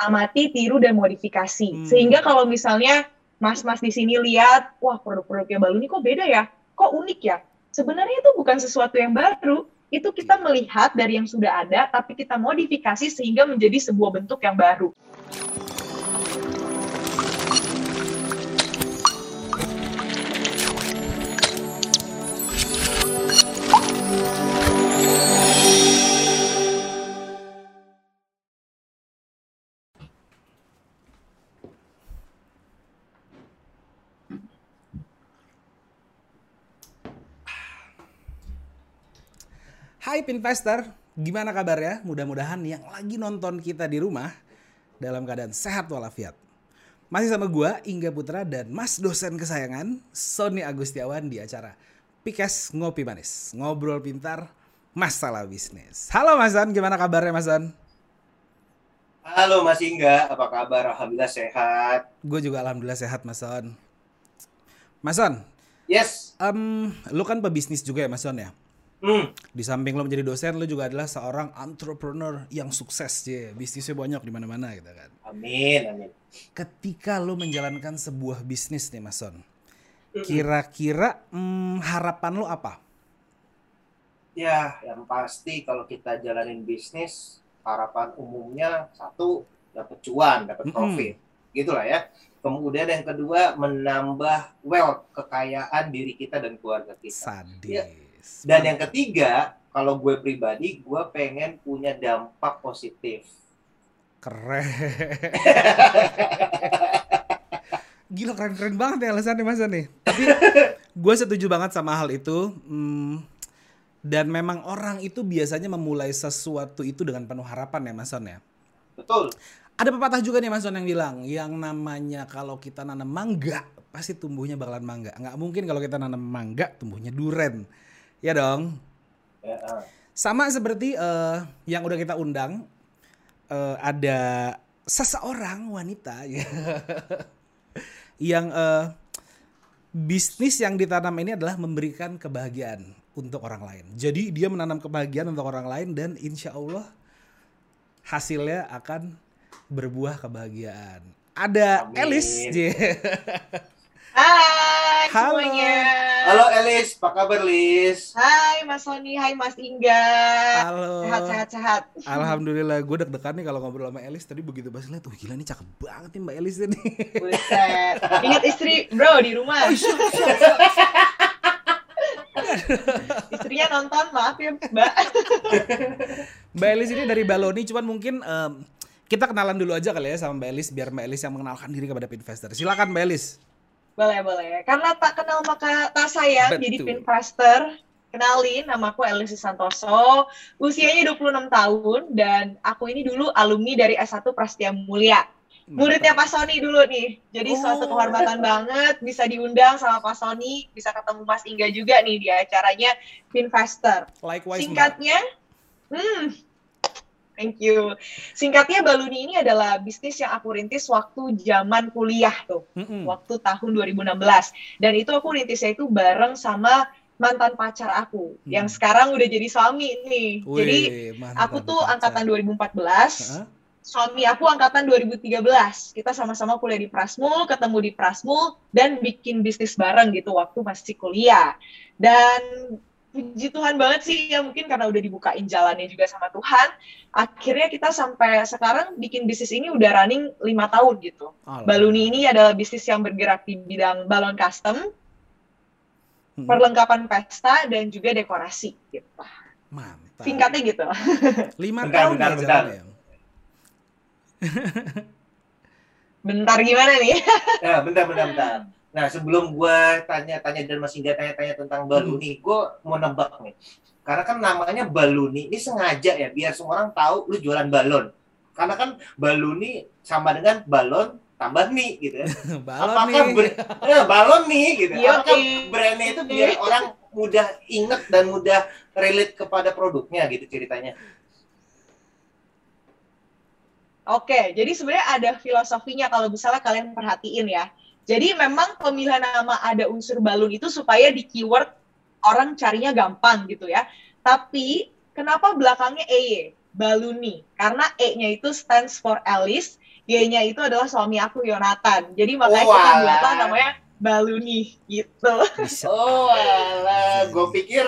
[0.00, 1.84] amati, tiru, dan modifikasi.
[1.84, 1.86] Hmm.
[1.86, 3.06] Sehingga kalau misalnya
[3.40, 7.38] mas-mas di sini lihat, wah produk-produknya Baluni kok beda ya, kok unik ya.
[7.70, 12.38] Sebenarnya itu bukan sesuatu yang baru, itu kita melihat dari yang sudah ada, tapi kita
[12.38, 14.94] modifikasi sehingga menjadi sebuah bentuk yang baru.
[40.20, 40.84] Hai Pinvestor,
[41.16, 42.04] gimana kabarnya?
[42.04, 44.28] Mudah-mudahan yang lagi nonton kita di rumah
[45.00, 46.36] dalam keadaan sehat walafiat.
[47.08, 51.72] Masih sama gua Ingga Putra dan Mas dosen kesayangan Sony Agustiawan di acara
[52.20, 54.52] Pikes Ngopi Manis, ngobrol pintar
[54.92, 56.12] masalah bisnis.
[56.12, 57.72] Halo Mas Son, gimana kabarnya Mas Son?
[59.24, 60.84] Halo Mas Ingga, apa kabar?
[60.92, 62.12] Alhamdulillah sehat.
[62.20, 63.72] Gue juga alhamdulillah sehat Mas Son.
[65.00, 65.40] Mas Son.
[65.88, 66.36] Yes.
[66.36, 68.52] Um, lu kan pebisnis juga ya Mas Son ya?
[69.00, 69.32] Hmm.
[69.32, 73.56] Di samping lo menjadi dosen, lo juga adalah seorang entrepreneur yang sukses, ya.
[73.56, 75.10] Bisnisnya banyak di mana-mana gitu kan.
[75.24, 76.10] Amin, amin.
[76.52, 79.40] Ketika lo menjalankan sebuah bisnis nih, Mas Son,
[80.12, 82.76] kira-kira hmm, harapan lo apa?
[84.36, 91.24] Ya, yang pasti kalau kita jalanin bisnis, harapan umumnya satu dapat cuan, dapat profit, mm
[91.24, 91.54] -hmm.
[91.56, 92.04] gitulah ya.
[92.40, 97.20] Kemudian yang kedua menambah wealth kekayaan diri kita dan keluarga kita.
[97.20, 97.68] Sadis.
[97.68, 97.84] Ya,
[98.44, 103.26] dan yang ketiga, kalau gue pribadi, gue pengen punya dampak positif.
[104.20, 104.66] Keren.
[108.10, 109.86] Gila keren-keren banget ya alasannya Mas nih.
[110.02, 110.22] Tapi
[110.98, 112.50] gue setuju banget sama hal itu.
[112.66, 113.22] Hmm,
[114.02, 118.38] dan memang orang itu biasanya memulai sesuatu itu dengan penuh harapan ya Mas ya.
[118.98, 119.30] Betul.
[119.80, 124.58] Ada pepatah juga nih Mas yang bilang, yang namanya kalau kita nanam mangga, pasti tumbuhnya
[124.58, 125.12] bakalan mangga.
[125.16, 127.64] Nggak mungkin kalau kita nanam mangga, tumbuhnya duren.
[128.20, 128.76] Ya dong.
[129.40, 129.82] Ya, uh.
[130.12, 132.68] Sama seperti uh, yang udah kita undang,
[133.48, 134.52] uh, ada
[134.84, 136.44] seseorang wanita ya,
[138.32, 138.92] yang uh,
[139.90, 143.84] bisnis yang ditanam ini adalah memberikan kebahagiaan untuk orang lain.
[143.96, 146.84] Jadi dia menanam kebahagiaan untuk orang lain dan insya Allah
[148.04, 149.16] hasilnya akan
[149.72, 151.00] berbuah kebahagiaan.
[151.32, 151.96] Ada Amin.
[151.96, 152.28] Elis.
[154.10, 155.38] Hai Halo.
[155.38, 155.76] semuanya.
[156.26, 158.10] Halo Elis, apa kabar Lis?
[158.14, 160.06] Hai Mas Sony, hai Mas Ingga.
[160.66, 161.06] Halo.
[161.06, 161.82] Sehat sehat sehat.
[162.06, 164.26] Alhamdulillah, gue deg-degan nih kalau ngobrol sama Elis.
[164.26, 166.80] Tadi begitu pas lihat, tuh gila nih cakep banget nih Mbak Elis ini.
[167.22, 167.96] Buset.
[168.26, 169.70] Ingat istri bro di rumah.
[169.70, 170.36] Oh, siap, siap,
[170.74, 170.92] siap.
[173.30, 174.92] Istrinya nonton, maaf ya Mbak.
[176.58, 178.66] Mbak Elis ini dari Baloni, cuman mungkin um,
[179.06, 181.86] kita kenalan dulu aja kali ya sama Mbak Elis biar Mbak Elis yang mengenalkan diri
[181.86, 182.50] kepada investor.
[182.54, 183.49] Silakan Mbak Elis.
[184.00, 184.48] Boleh, boleh.
[184.64, 186.64] Karena tak kenal maka tak sayang, Betul.
[186.64, 187.60] jadi Pinvestor.
[188.10, 190.26] Kenalin, nama aku Elisi Santoso,
[190.58, 195.22] usianya 26 tahun, dan aku ini dulu alumni dari S1 Prastia Mulia.
[195.70, 197.58] Muridnya Pak Sony dulu nih, jadi oh.
[197.62, 202.26] suatu kehormatan banget bisa diundang sama Pak Sony, bisa ketemu Mas Ingga juga nih di
[202.26, 202.90] acaranya
[203.30, 204.10] Pinvestor.
[204.26, 205.18] Likewise, Singkatnya,
[205.94, 206.34] hmm,
[207.40, 207.96] Thank you.
[208.36, 213.08] Singkatnya Baluni ini adalah bisnis yang aku rintis waktu zaman kuliah tuh, mm-hmm.
[213.08, 214.12] waktu tahun 2016.
[214.76, 216.84] Dan itu aku rintisnya itu bareng sama
[217.20, 218.48] mantan pacar aku hmm.
[218.48, 220.30] yang sekarang udah jadi suami nih.
[220.40, 220.78] Wih, jadi
[221.36, 221.92] aku tuh pacar.
[222.00, 222.56] angkatan 2014.
[222.56, 223.44] Huh?
[223.80, 225.96] Suami aku angkatan 2013.
[225.96, 230.96] Kita sama-sama kuliah di Prasmul, ketemu di Prasmul dan bikin bisnis bareng gitu waktu masih
[230.96, 231.56] kuliah.
[232.00, 232.40] Dan
[233.10, 236.68] puji Tuhan banget sih ya mungkin karena udah dibukain jalannya juga sama Tuhan.
[237.10, 241.34] Akhirnya kita sampai sekarang bikin bisnis ini udah running lima tahun gitu.
[241.42, 241.66] Alah.
[241.66, 244.94] Baluni ini adalah bisnis yang bergerak di bidang balon custom
[246.38, 246.46] hmm.
[246.46, 249.22] perlengkapan pesta dan juga dekorasi gitu.
[249.74, 250.22] Mantap.
[250.22, 250.86] Singkatnya gitu.
[251.64, 252.64] Lima tahun bentar, bentar.
[252.70, 252.82] ya
[256.24, 257.20] bentar gimana nih?
[257.60, 262.42] Ya bentar bentar bentar Nah, sebelum gue tanya-tanya dan masih nggak tanya-tanya tentang baluni, hmm.
[262.42, 263.54] gue mau nebak nih.
[264.02, 268.10] Karena kan namanya baluni, ini sengaja ya, biar semua orang tahu lu jualan balon.
[268.50, 272.28] Karena kan baluni sama dengan balon tambah nih gitu ya.
[272.68, 273.50] balon Apakah nih.
[273.86, 274.94] ya, balon nih gitu.
[274.98, 275.38] Yo, Apakah
[275.70, 276.84] brandnya itu biar orang
[277.14, 278.66] mudah inget dan mudah
[278.98, 280.98] relate kepada produknya gitu ceritanya.
[284.10, 287.70] Oke, jadi sebenarnya ada filosofinya kalau misalnya kalian perhatiin ya
[288.10, 291.70] jadi memang pemilihan nama ada unsur balon itu supaya di keyword
[292.26, 293.86] orang carinya gampang gitu ya.
[294.26, 296.58] Tapi kenapa belakangnya EY?
[296.74, 297.46] Baluni.
[297.54, 299.78] Karena E-nya itu stands for Alice,
[300.10, 302.18] G-nya itu adalah suami aku Yonatan.
[302.18, 303.70] Jadi makanya oh, kita buatlah namanya
[304.02, 305.34] Baluni gitu.
[305.86, 307.86] Oh alah, gue pikir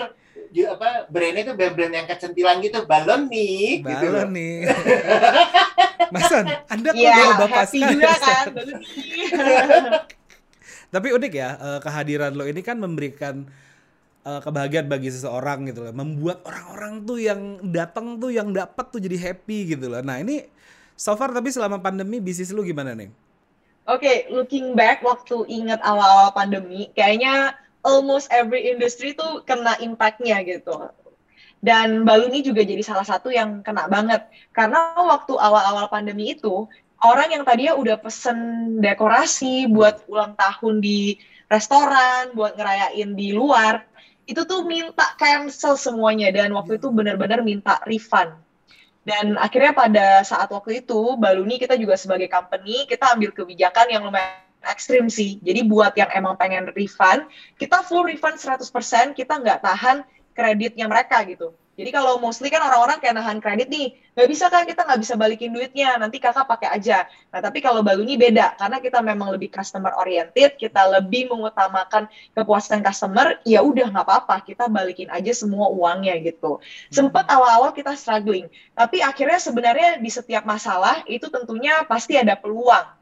[0.69, 4.37] apa brandnya itu brand-brand yang kecentilan gitu balon nih gitu balon gitu.
[4.37, 4.57] nih
[6.15, 8.47] Masan Anda kok ya, bapak juga kan
[10.93, 13.49] tapi unik ya eh, kehadiran lo ini kan memberikan
[14.27, 15.95] uh, kebahagiaan bagi seseorang gitu loh.
[15.95, 17.41] Membuat orang-orang tuh yang
[17.71, 20.03] datang tuh yang dapat tuh jadi happy gitu loh.
[20.03, 20.47] Nah, ini
[20.95, 23.11] so far tapi selama pandemi bisnis lu gimana nih?
[23.83, 30.43] Oke, okay, looking back waktu inget awal-awal pandemi, kayaknya almost every industry tuh kena impactnya
[30.47, 30.91] gitu.
[31.63, 34.27] Dan Baluni juga jadi salah satu yang kena banget.
[34.51, 36.67] Karena waktu awal-awal pandemi itu,
[37.03, 38.39] orang yang tadinya udah pesen
[38.83, 43.87] dekorasi buat ulang tahun di restoran, buat ngerayain di luar,
[44.27, 48.35] itu tuh minta cancel semuanya dan waktu itu benar-benar minta refund.
[49.03, 54.03] Dan akhirnya pada saat waktu itu Baluni kita juga sebagai company kita ambil kebijakan yang
[54.07, 55.39] lumayan ekstrim sih.
[55.43, 57.27] Jadi buat yang emang pengen refund,
[57.59, 61.53] kita full refund 100%, kita nggak tahan kreditnya mereka gitu.
[61.73, 65.17] Jadi kalau mostly kan orang-orang kayak nahan kredit nih, nggak bisa kan kita nggak bisa
[65.17, 67.09] balikin duitnya, nanti kakak pakai aja.
[67.33, 72.85] Nah tapi kalau Baluni beda, karena kita memang lebih customer oriented, kita lebih mengutamakan kepuasan
[72.85, 76.61] customer, ya udah nggak apa-apa, kita balikin aja semua uangnya gitu.
[76.93, 77.35] Sempat hmm.
[77.41, 83.02] awal-awal kita struggling, tapi akhirnya sebenarnya di setiap masalah itu tentunya pasti ada peluang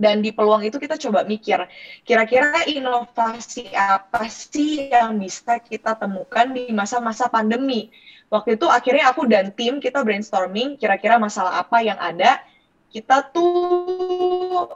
[0.00, 1.60] dan di peluang itu kita coba mikir
[2.08, 7.92] kira-kira inovasi apa sih yang bisa kita temukan di masa-masa pandemi
[8.32, 12.40] waktu itu akhirnya aku dan tim kita brainstorming kira-kira masalah apa yang ada
[12.88, 14.72] kita tuh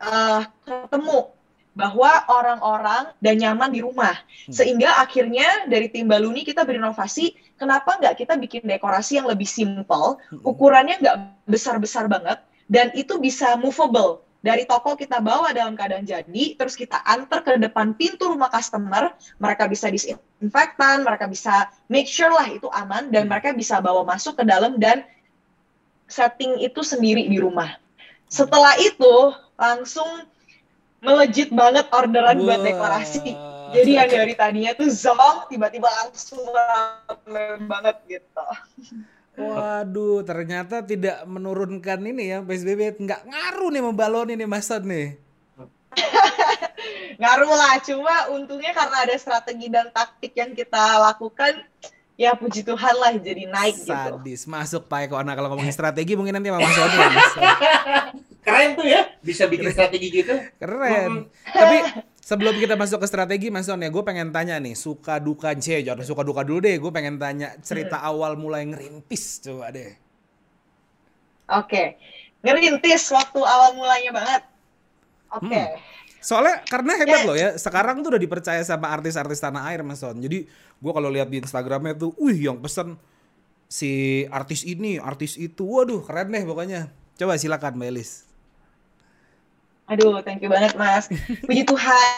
[0.00, 1.28] uh, ketemu
[1.72, 4.52] bahwa orang-orang dan nyaman di rumah hmm.
[4.52, 10.20] sehingga akhirnya dari tim Baluni kita berinovasi kenapa nggak kita bikin dekorasi yang lebih simple
[10.32, 10.44] hmm.
[10.44, 11.16] ukurannya nggak
[11.48, 16.98] besar-besar banget dan itu bisa movable dari toko kita bawa dalam keadaan jadi, terus kita
[17.06, 22.66] antar ke depan pintu rumah customer, mereka bisa disinfektan, mereka bisa make sure lah itu
[22.74, 25.06] aman, dan mereka bisa bawa masuk ke dalam dan
[26.10, 27.78] setting itu sendiri di rumah.
[28.26, 30.26] Setelah itu, langsung
[30.98, 32.46] melejit banget orderan wow.
[32.50, 33.38] buat dekorasi.
[33.72, 36.42] Jadi yang dari tadinya tuh zong, tiba-tiba langsung
[37.64, 38.46] banget gitu.
[39.32, 45.16] Waduh, ternyata tidak menurunkan ini ya PSBB nggak ngaruh nih membalon ini Mas nih.
[47.22, 51.64] ngaruh lah, cuma untungnya karena ada strategi dan taktik yang kita lakukan,
[52.16, 53.88] ya puji Tuhan lah jadi naik Sadis.
[53.88, 54.10] gitu.
[54.20, 55.16] Sadis, masuk Pak Eko.
[55.24, 57.08] Nah kalau ngomongin strategi mungkin nanti Mama Sony ya,
[58.44, 60.34] Keren tuh ya, bisa bikin strategi gitu.
[60.58, 61.30] Keren.
[61.46, 61.76] Tapi
[62.32, 65.84] sebelum kita masuk ke strategi Mas Don ya gue pengen tanya nih suka duka C
[65.84, 68.08] jangan suka duka dulu deh gue pengen tanya cerita hmm.
[68.08, 69.92] awal mulai ngerintis coba deh
[71.52, 72.00] oke okay.
[72.40, 74.42] ngerintis waktu awal mulanya banget
[75.28, 75.66] oke okay.
[75.76, 76.00] hmm.
[76.22, 77.26] Soalnya karena hebat yeah.
[77.26, 80.14] loh ya, sekarang tuh udah dipercaya sama artis-artis tanah air Mas Don.
[80.22, 82.94] Jadi gue kalau lihat di Instagramnya tuh, wih yang pesen
[83.66, 86.94] si artis ini, artis itu, waduh keren deh pokoknya.
[87.18, 88.31] Coba silakan Mbak Elis.
[89.92, 91.12] Aduh, thank you banget Mas.
[91.44, 92.10] Puji Tuhan.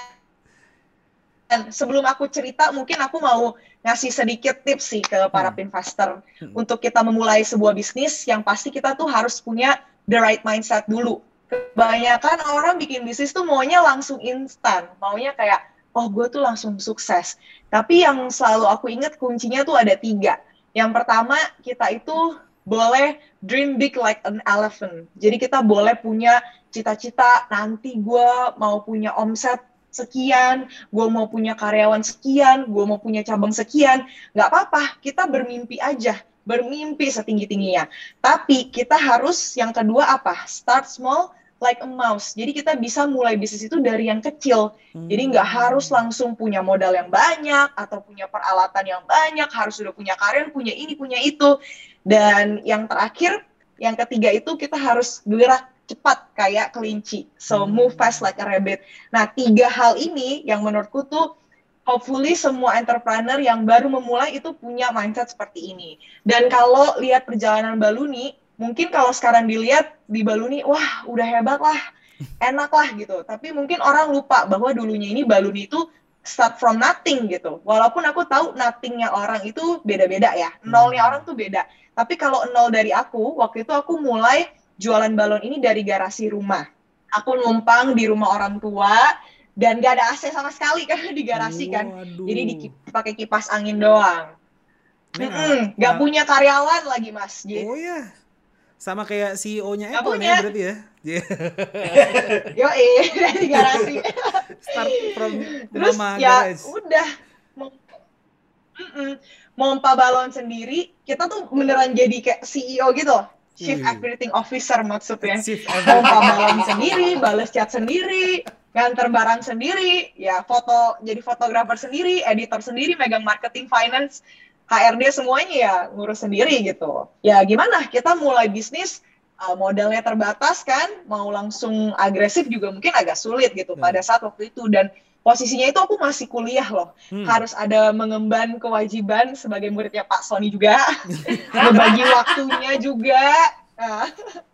[1.75, 5.69] Sebelum aku cerita, mungkin aku mau ngasih sedikit tips sih ke para hmm.
[5.69, 6.55] investor hmm.
[6.55, 9.77] untuk kita memulai sebuah bisnis yang pasti kita tuh harus punya
[10.07, 11.21] the right mindset dulu.
[11.51, 17.37] Kebanyakan orang bikin bisnis tuh maunya langsung instan, maunya kayak oh gue tuh langsung sukses.
[17.69, 20.41] Tapi yang selalu aku ingat kuncinya tuh ada tiga.
[20.75, 25.09] Yang pertama kita itu boleh dream big like an elephant.
[25.21, 26.41] Jadi kita boleh punya
[26.73, 29.63] cita-cita nanti gue mau punya omset
[29.95, 34.03] sekian, gue mau punya karyawan sekian, gue mau punya cabang sekian,
[34.35, 37.87] nggak apa-apa, kita bermimpi aja, bermimpi setinggi-tingginya.
[38.19, 40.35] Tapi kita harus yang kedua apa?
[40.51, 41.31] Start small,
[41.63, 42.35] like a mouse.
[42.35, 44.75] Jadi kita bisa mulai bisnis itu dari yang kecil.
[44.93, 45.07] Hmm.
[45.07, 49.95] Jadi nggak harus langsung punya modal yang banyak atau punya peralatan yang banyak, harus sudah
[49.95, 51.57] punya karyawan, punya ini, punya itu.
[52.05, 53.43] Dan yang terakhir,
[53.81, 57.29] yang ketiga itu kita harus gerak cepat kayak kelinci.
[57.37, 57.73] So hmm.
[57.73, 58.85] move fast like a rabbit.
[59.13, 61.37] Nah, tiga hal ini yang menurutku tuh
[61.85, 66.01] hopefully semua entrepreneur yang baru memulai itu punya mindset seperti ini.
[66.25, 71.81] Dan kalau lihat perjalanan Baluni, mungkin kalau sekarang dilihat di Baluni, wah udah hebat lah,
[72.49, 73.21] enak lah gitu.
[73.25, 75.85] Tapi mungkin orang lupa bahwa dulunya ini Baluni itu
[76.25, 77.61] start from nothing gitu.
[77.63, 81.09] Walaupun aku tahu nothingnya orang itu beda-beda ya, nolnya hmm.
[81.13, 81.69] orang tuh beda.
[81.95, 84.51] Tapi kalau nol dari aku, waktu itu aku mulai
[84.81, 86.67] jualan balon ini dari garasi rumah.
[87.15, 88.91] Aku numpang di rumah orang tua
[89.55, 91.87] dan gak ada AC sama sekali karena di garasi kan.
[91.87, 92.27] Waduh.
[92.27, 94.35] Jadi dipakai kipas angin doang.
[95.15, 95.99] Nah, mm gak nah.
[96.01, 97.47] punya karyawan lagi mas.
[97.47, 98.11] Jadi, oh ya,
[98.85, 100.75] sama kayak CEO-nya Apple nih berarti ya?
[102.61, 103.97] Yo eh dari garasi.
[104.65, 105.33] Start from
[105.75, 106.65] Terus ya garage.
[106.65, 107.09] udah
[107.61, 107.69] mau
[108.75, 109.21] Mm-mm.
[109.55, 113.31] Mompa balon sendiri, kita tuh beneran jadi kayak CEO gitu loh.
[113.55, 113.87] Chief Wih.
[113.87, 115.39] Operating Officer maksudnya.
[115.39, 118.43] Chief Mompa balon sendiri, balas chat sendiri,
[118.75, 124.27] nganter barang sendiri, ya foto jadi fotografer sendiri, editor sendiri, megang marketing, finance,
[124.67, 127.07] HRD semuanya ya ngurus sendiri gitu.
[127.23, 127.87] Ya gimana?
[127.87, 129.07] Kita mulai bisnis
[129.49, 133.85] uh, modalnya terbatas kan, mau langsung agresif juga mungkin agak sulit gitu Hmm.
[133.85, 134.89] pada saat waktu itu dan
[135.25, 136.93] posisinya itu aku masih kuliah loh.
[137.09, 137.25] Hmm.
[137.25, 140.77] Harus ada mengemban kewajiban sebagai muridnya Pak Sony juga,
[141.57, 143.25] membagi waktunya juga.
[143.77, 144.09] Nah,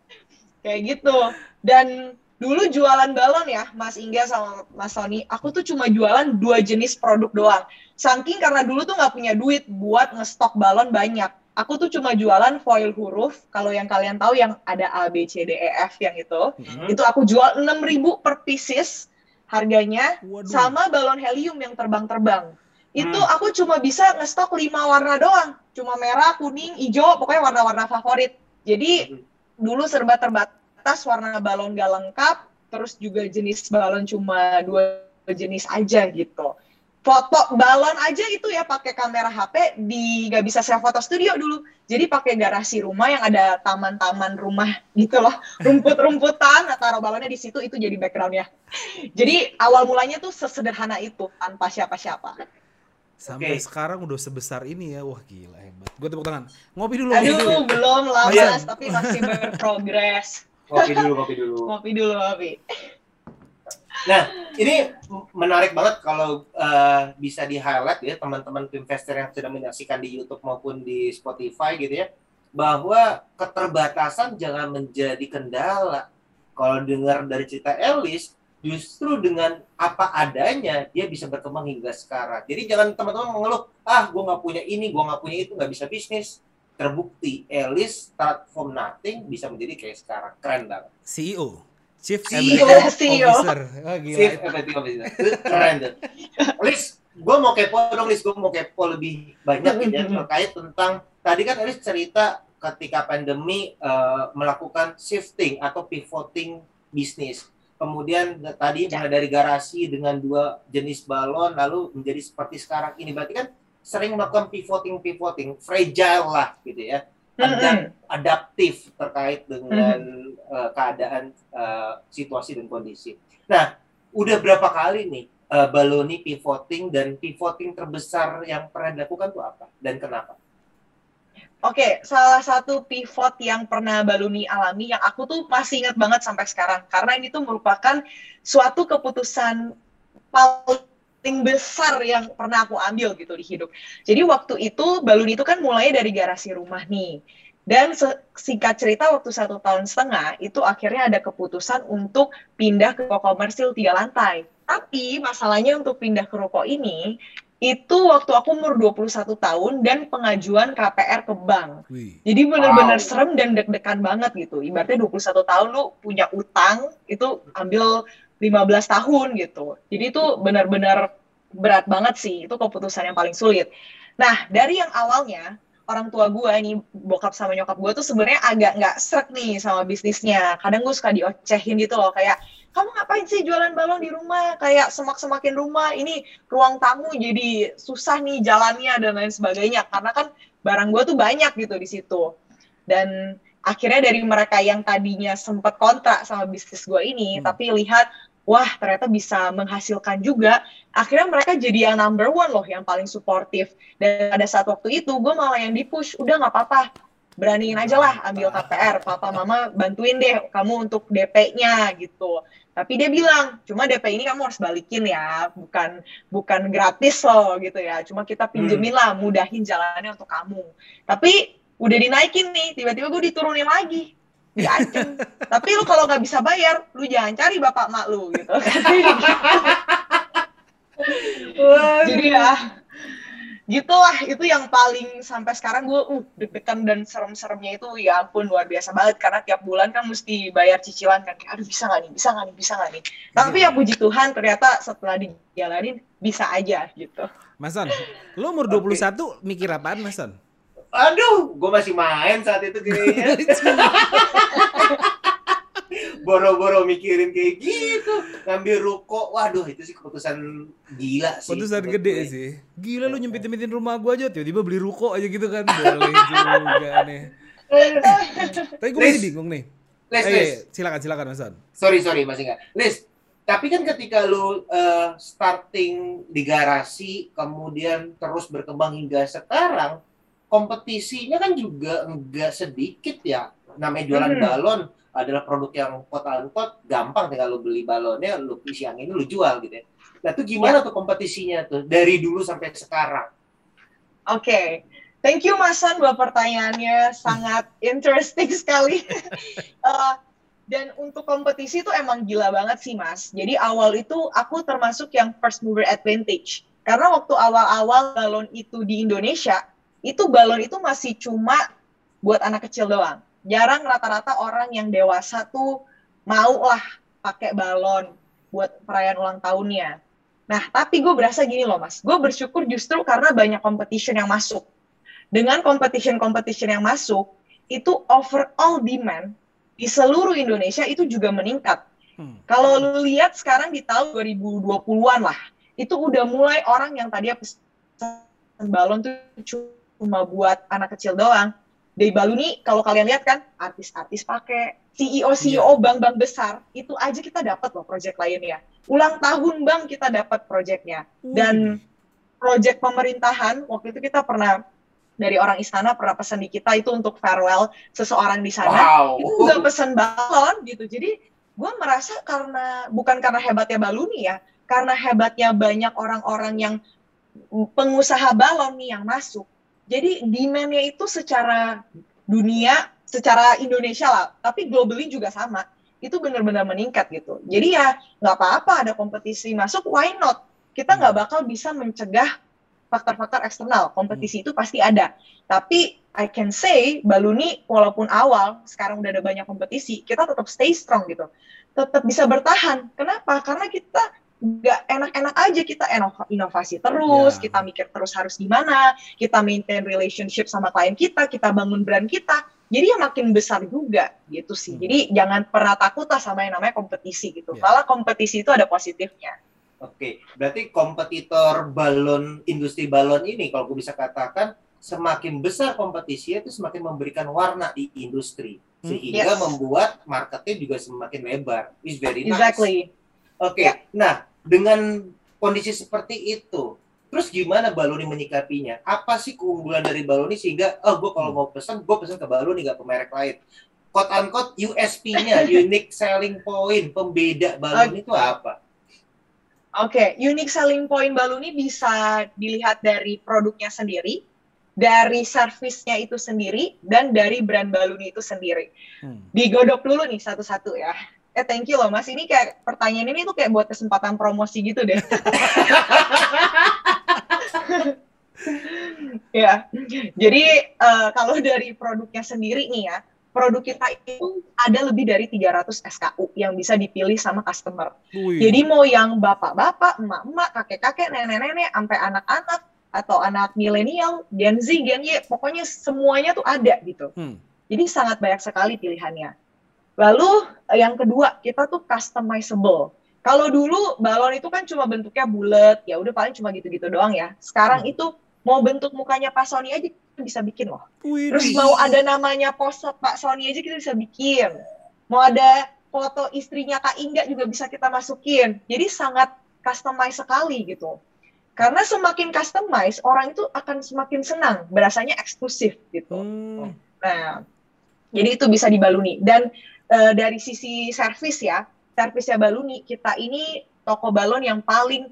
[0.62, 1.18] kayak gitu.
[1.61, 6.62] Dan dulu jualan balon ya, Mas Ingga sama Mas Sony, aku tuh cuma jualan dua
[6.64, 7.64] jenis produk doang.
[8.00, 11.28] Saking karena dulu tuh nggak punya duit buat ngestok balon banyak.
[11.59, 15.42] Aku tuh cuma jualan foil huruf, kalau yang kalian tahu yang ada A, B, C,
[15.42, 16.42] D, E, F yang itu.
[16.57, 16.87] Hmm.
[16.87, 19.11] Itu aku jual 6.000 per pieces
[19.50, 20.47] harganya, Waduh.
[20.47, 22.54] sama balon helium yang terbang-terbang.
[22.95, 23.35] Itu Hmm.
[23.35, 25.50] aku cuma bisa ngestok lima warna doang.
[25.75, 28.38] Cuma merah, kuning, hijau, pokoknya warna-warna favorit.
[28.62, 29.21] Jadi
[29.61, 32.37] dulu serba terbatas warna balon gak lengkap
[32.73, 36.57] terus juga jenis balon cuma dua jenis aja gitu
[37.00, 41.64] foto balon aja itu ya pakai kamera HP di gak bisa saya foto studio dulu
[41.88, 45.33] jadi pakai garasi rumah yang ada taman-taman rumah gitu loh
[45.64, 48.52] rumput-rumputan nah, taruh balonnya di situ itu jadi backgroundnya
[49.16, 52.37] jadi awal mulanya tuh sesederhana itu tanpa siapa-siapa
[53.21, 53.69] Sampai Oke.
[53.69, 55.04] sekarang udah sebesar ini ya.
[55.04, 55.92] Wah, gila hebat.
[56.00, 56.49] Gue tepuk tangan.
[56.73, 57.37] Ngopi dulu, ngopi dulu.
[57.45, 58.02] aduh belum
[58.33, 58.47] Iya.
[58.57, 60.28] mas tapi masih berprogres
[60.64, 61.57] Kopi dulu, kopi dulu.
[61.69, 62.50] ngopi dulu ngopi
[64.08, 64.96] Nah, ini
[65.36, 70.40] menarik banget kalau eh, bisa di highlight ya teman-teman investor yang sedang menyaksikan di YouTube
[70.40, 72.08] maupun di Spotify gitu ya,
[72.50, 76.08] bahwa keterbatasan jangan menjadi kendala.
[76.56, 82.44] Kalau dengar dari cerita Elis, justru dengan apa adanya dia bisa berkembang hingga sekarang.
[82.44, 85.84] Jadi jangan teman-teman mengeluh, ah gue nggak punya ini, gue nggak punya itu, nggak bisa
[85.88, 86.44] bisnis.
[86.80, 90.92] Terbukti Elis start from nothing bisa menjadi kayak sekarang, keren banget.
[91.04, 91.60] CEO.
[92.00, 92.64] Chief CEO.
[93.28, 93.59] Officer.
[93.85, 94.16] Wah, gila.
[94.16, 95.07] Chief Executive Officer.
[95.21, 95.92] Itu Keren tuh.
[96.64, 98.21] Lis, gue mau kepo dong, Lis.
[98.25, 103.76] Gue mau kepo lebih banyak gitu ya, terkait tentang, tadi kan Lis cerita ketika pandemi
[103.76, 107.49] eh, melakukan shifting atau pivoting bisnis.
[107.80, 109.00] Kemudian tadi Ya.
[109.00, 113.16] mulai dari garasi dengan dua jenis balon, lalu menjadi seperti sekarang ini.
[113.16, 113.47] Berarti kan
[113.80, 117.09] sering melakukan pivoting-pivoting, fragile lah gitu ya.
[117.40, 117.70] Ada
[118.11, 120.00] adaptif terkait dengan
[120.37, 123.16] eh, keadaan eh, situasi dan kondisi.
[123.47, 123.78] Nah,
[124.11, 129.70] udah berapa kali nih eh, Baloni pivoting dan pivoting terbesar yang pernah dilakukan tuh apa
[129.78, 130.35] dan kenapa?
[131.61, 136.49] Oke, salah satu pivot yang pernah Baluni alami yang aku tuh masih ingat banget sampai
[136.49, 138.00] sekarang karena ini tuh merupakan
[138.40, 139.76] suatu keputusan
[140.32, 140.89] paling
[141.44, 143.68] besar yang pernah aku ambil gitu di hidup.
[144.04, 147.20] Jadi waktu itu Baluni itu kan mulainya dari garasi rumah nih.
[147.60, 147.92] Dan
[148.34, 153.76] singkat cerita waktu satu tahun setengah itu akhirnya ada keputusan untuk pindah ke ruko komersil
[153.76, 154.48] tiga lantai.
[154.64, 157.20] Tapi masalahnya untuk pindah ke ruko ini
[157.60, 161.84] itu waktu aku umur 21 tahun dan pengajuan KPR ke bank.
[161.92, 162.16] Wih.
[162.24, 163.04] Jadi bener-bener Wow.
[163.04, 164.64] serem dan deg-degan banget gitu.
[164.64, 168.08] Ibaratnya 21 tahun lu punya utang, itu ambil
[168.40, 169.76] 15 tahun gitu.
[169.92, 171.12] Jadi itu benar-benar
[171.52, 172.37] berat banget sih.
[172.49, 173.68] Itu keputusan yang paling sulit.
[174.16, 178.73] Nah, dari yang awalnya, orang tua gue nih, bokap sama nyokap gue tuh sebenarnya agak
[178.80, 180.56] nggak srek nih sama bisnisnya.
[180.56, 184.54] Kadang gue suka diocehin gitu loh, kayak, kamu ngapain sih jualan balon di rumah?
[184.56, 189.85] Kayak semak-semakin rumah, ini ruang tamu jadi susah nih jalannya dan lain sebagainya.
[189.90, 190.30] Karena kan
[190.62, 192.23] barang gue tuh banyak gitu di situ.
[192.87, 193.35] Dan
[193.66, 197.50] akhirnya dari mereka yang tadinya sempat kontrak sama bisnis gue ini, Hmm.
[197.50, 198.09] tapi lihat,
[198.49, 203.73] wah ternyata bisa menghasilkan juga, akhirnya mereka jadi yang number one loh, yang paling suportif.
[204.00, 206.90] Dan pada saat waktu itu, gue malah yang di-push, udah nggak apa-apa,
[207.38, 212.44] beraniin aja lah ambil KPR, papa mama bantuin deh kamu untuk DP-nya gitu.
[212.70, 217.76] Tapi dia bilang, cuma DP ini kamu harus balikin ya, bukan bukan gratis loh gitu
[217.82, 218.00] ya.
[218.06, 220.62] Cuma kita pinjemin lah, mudahin jalannya untuk kamu.
[221.04, 224.14] Tapi udah dinaikin nih, tiba-tiba gue diturunin lagi.
[224.50, 225.14] Diancam.
[225.47, 228.50] Tapi lu kalau nggak bisa bayar, lu jangan cari bapak mak lu gitu.
[232.11, 232.76] Jadi ya,
[233.71, 234.16] gitulah.
[234.26, 238.90] Itu yang paling sampai sekarang gue uh deg-degan dan serem-seremnya itu ya ampun luar biasa
[238.90, 239.23] banget.
[239.23, 241.38] Karena tiap bulan kan mesti bayar cicilan kan.
[241.38, 242.11] Kayak aduh bisa nggak nih?
[242.11, 242.57] Bisa nggak nih?
[242.59, 243.02] Bisa nggak nih?
[243.33, 247.25] Tapi ya puji Tuhan ternyata setelah dijalanin bisa aja gitu.
[247.61, 247.92] Mas Son,
[248.40, 250.33] lu umur 21 mikir apaan Mas Son?
[250.90, 253.38] Aduh, gue masih main saat itu kayaknya.
[256.23, 258.14] boro-boro mikirin kayak gitu
[258.47, 262.30] ngambil ruko waduh itu sih keputusan gila sih keputusan gede gue.
[262.30, 266.12] sih gila lu nyempit nyempitin rumah gua aja tiba-tiba beli ruko aja gitu kan boleh
[266.30, 267.23] juga nih
[268.78, 269.64] tapi gue masih bingung nih
[270.11, 270.50] Les, eh, Les.
[270.75, 271.54] silakan silakan Mas Son.
[271.70, 272.59] Sorry sorry masih enggak.
[272.75, 273.06] Les,
[273.47, 280.02] tapi kan ketika lu uh, starting di garasi kemudian terus berkembang hingga sekarang
[280.50, 283.54] kompetisinya kan juga enggak sedikit ya.
[283.78, 284.42] Namanya jualan hmm.
[284.42, 284.80] balon
[285.14, 289.62] adalah produk yang quote unquote gampang tinggal lu beli balonnya lu isi angin lu jual
[289.62, 289.85] gitu ya.
[290.26, 290.87] Nah itu gimana ya.
[290.87, 293.30] tuh kompetisinya tuh dari dulu sampai sekarang?
[294.26, 294.42] Oke.
[294.42, 294.69] Okay.
[295.23, 297.14] thank you Masan buat pertanyaannya.
[297.14, 299.07] Sangat interesting sekali.
[299.87, 300.19] Uh,
[300.71, 303.35] dan untuk kompetisi itu emang gila banget sih mas.
[303.35, 306.62] Jadi awal itu aku termasuk yang first mover advantage.
[306.87, 309.66] Karena waktu awal-awal balon itu di Indonesia
[310.00, 311.57] itu balon itu masih cuma
[312.21, 313.21] buat anak kecil doang.
[313.45, 315.85] Jarang rata-rata orang yang dewasa tuh
[316.28, 316.83] mau lah
[317.25, 318.12] pakai balon
[318.52, 320.00] buat perayaan ulang tahunnya.
[320.50, 324.66] Nah, tapi gue berasa gini loh mas, gue bersyukur justru karena banyak competition yang masuk.
[325.30, 327.30] Dengan competition-competition yang masuk,
[327.71, 329.30] itu overall demand
[329.78, 331.87] di seluruh Indonesia itu juga meningkat.
[332.19, 332.42] Hmm.
[332.50, 335.38] Kalau lu lihat sekarang di tahun 2020-an lah,
[335.78, 339.14] itu udah mulai orang yang tadi pesan balon tuh
[340.00, 341.52] cuma buat anak kecil doang.
[341.92, 345.76] Dari Baluni kalau kalian lihat kan artis-artis pakai CEO CEO yeah.
[345.76, 348.64] bank-bank besar itu aja kita dapat loh project lainnya.
[348.88, 351.85] Ulang tahun bank kita dapat projectnya dan
[352.40, 354.64] project pemerintahan waktu itu kita pernah
[355.21, 359.21] dari orang istana pernah pesan di kita itu untuk farewell seseorang di sana wow.
[359.21, 361.21] itu juga pesan balon gitu jadi
[361.61, 366.75] gue merasa karena bukan karena hebatnya Baluni ya karena hebatnya banyak orang-orang yang
[367.76, 369.45] pengusaha balon nih yang masuk
[369.90, 371.82] jadi demand-nya itu secara
[372.23, 375.66] dunia, secara Indonesia lah, tapi globally juga sama.
[375.99, 377.42] Itu benar-benar meningkat gitu.
[377.50, 380.46] Jadi ya nggak apa-apa ada kompetisi masuk, why not?
[380.79, 381.22] Kita nggak hmm.
[381.26, 382.38] bakal bisa mencegah
[382.87, 383.90] faktor-faktor eksternal.
[383.90, 384.44] Kompetisi hmm.
[384.46, 385.18] itu pasti ada.
[385.50, 390.70] Tapi I can say Baluni walaupun awal sekarang udah ada banyak kompetisi, kita tetap stay
[390.70, 391.26] strong gitu.
[391.74, 392.94] Tetap bisa bertahan.
[392.94, 393.42] Kenapa?
[393.42, 394.03] Karena kita
[394.40, 395.85] nggak enak-enak aja kita
[396.33, 397.42] inovasi terus, yeah.
[397.44, 402.48] kita mikir terus harus gimana, kita maintain relationship sama klien kita, kita bangun brand kita.
[402.70, 404.79] Jadi ya makin besar juga gitu sih.
[404.79, 404.83] Hmm.
[404.87, 407.53] Jadi jangan pernah takut lah sama yang namanya kompetisi gitu.
[407.53, 407.62] Yeah.
[407.66, 409.37] Malah kompetisi itu ada positifnya.
[409.81, 416.48] Oke, berarti kompetitor balon industri balon ini kalau aku bisa katakan semakin besar kompetisi itu
[416.48, 418.88] semakin memberikan warna di industri hmm.
[418.88, 419.40] sehingga yes.
[419.40, 421.76] membuat marketnya juga semakin lebar.
[421.85, 422.38] Is very nice.
[422.38, 422.76] Exactly.
[423.40, 423.64] Oke, okay.
[423.72, 423.76] yeah.
[423.92, 425.05] nah dengan
[425.40, 426.76] kondisi seperti itu,
[427.09, 428.81] terus gimana Baloni menyikapinya?
[428.85, 432.64] Apa sih keunggulan dari Baloni sehingga oh gue kalau mau pesan gue pesan ke Baloni
[432.64, 433.37] nggak ke merek lain?
[433.90, 438.05] Quote unquote USP-nya, unique selling point, pembeda Baloni okay.
[438.07, 438.53] itu apa?
[439.81, 440.09] Oke, okay.
[440.18, 444.22] unique selling point Baloni bisa dilihat dari produknya sendiri,
[444.79, 448.70] dari servisnya itu sendiri, dan dari brand Baluni itu sendiri.
[449.03, 449.26] Hmm.
[449.35, 450.94] Digodok dulu nih satu-satu ya
[451.37, 454.83] eh thank you loh mas ini kayak pertanyaan ini tuh kayak buat kesempatan promosi gitu
[454.83, 454.99] deh
[459.43, 459.69] ya
[460.19, 460.43] jadi
[460.81, 462.99] uh, kalau dari produknya sendiri nih ya
[463.31, 467.95] produk kita itu ada lebih dari 300 SKU yang bisa dipilih sama customer.
[468.11, 468.43] Ui.
[468.43, 475.07] Jadi mau yang bapak-bapak, emak-emak, kakek-kakek, nenek-nenek, sampai anak-anak atau anak milenial, Gen Z, Gen
[475.07, 477.14] Y, pokoknya semuanya tuh ada gitu.
[477.14, 477.38] Hmm.
[477.71, 479.38] Jadi sangat banyak sekali pilihannya.
[480.00, 482.96] Lalu yang kedua, kita tuh customizable.
[483.20, 487.36] Kalau dulu balon itu kan cuma bentuknya bulat, ya udah paling cuma gitu-gitu doang ya.
[487.36, 487.92] Sekarang hmm.
[487.92, 490.80] itu mau bentuk mukanya Pak Sony aja kita bisa bikin loh.
[491.04, 491.28] Wih.
[491.28, 494.56] Terus mau ada namanya pose Pak Sony aja kita bisa bikin.
[495.12, 498.64] Mau ada foto istrinya Kak Inga juga bisa kita masukin.
[498.64, 500.96] Jadi sangat customize sekali gitu.
[501.52, 506.16] Karena semakin customize, orang itu akan semakin senang, berasanya eksklusif gitu.
[506.16, 506.72] Hmm.
[507.04, 507.44] Nah,
[508.16, 509.20] jadi itu bisa dibaluni.
[509.20, 509.52] Dan
[509.90, 511.66] uh, dari sisi servis ya,
[511.98, 515.11] servisnya Baluni, kita ini toko balon yang paling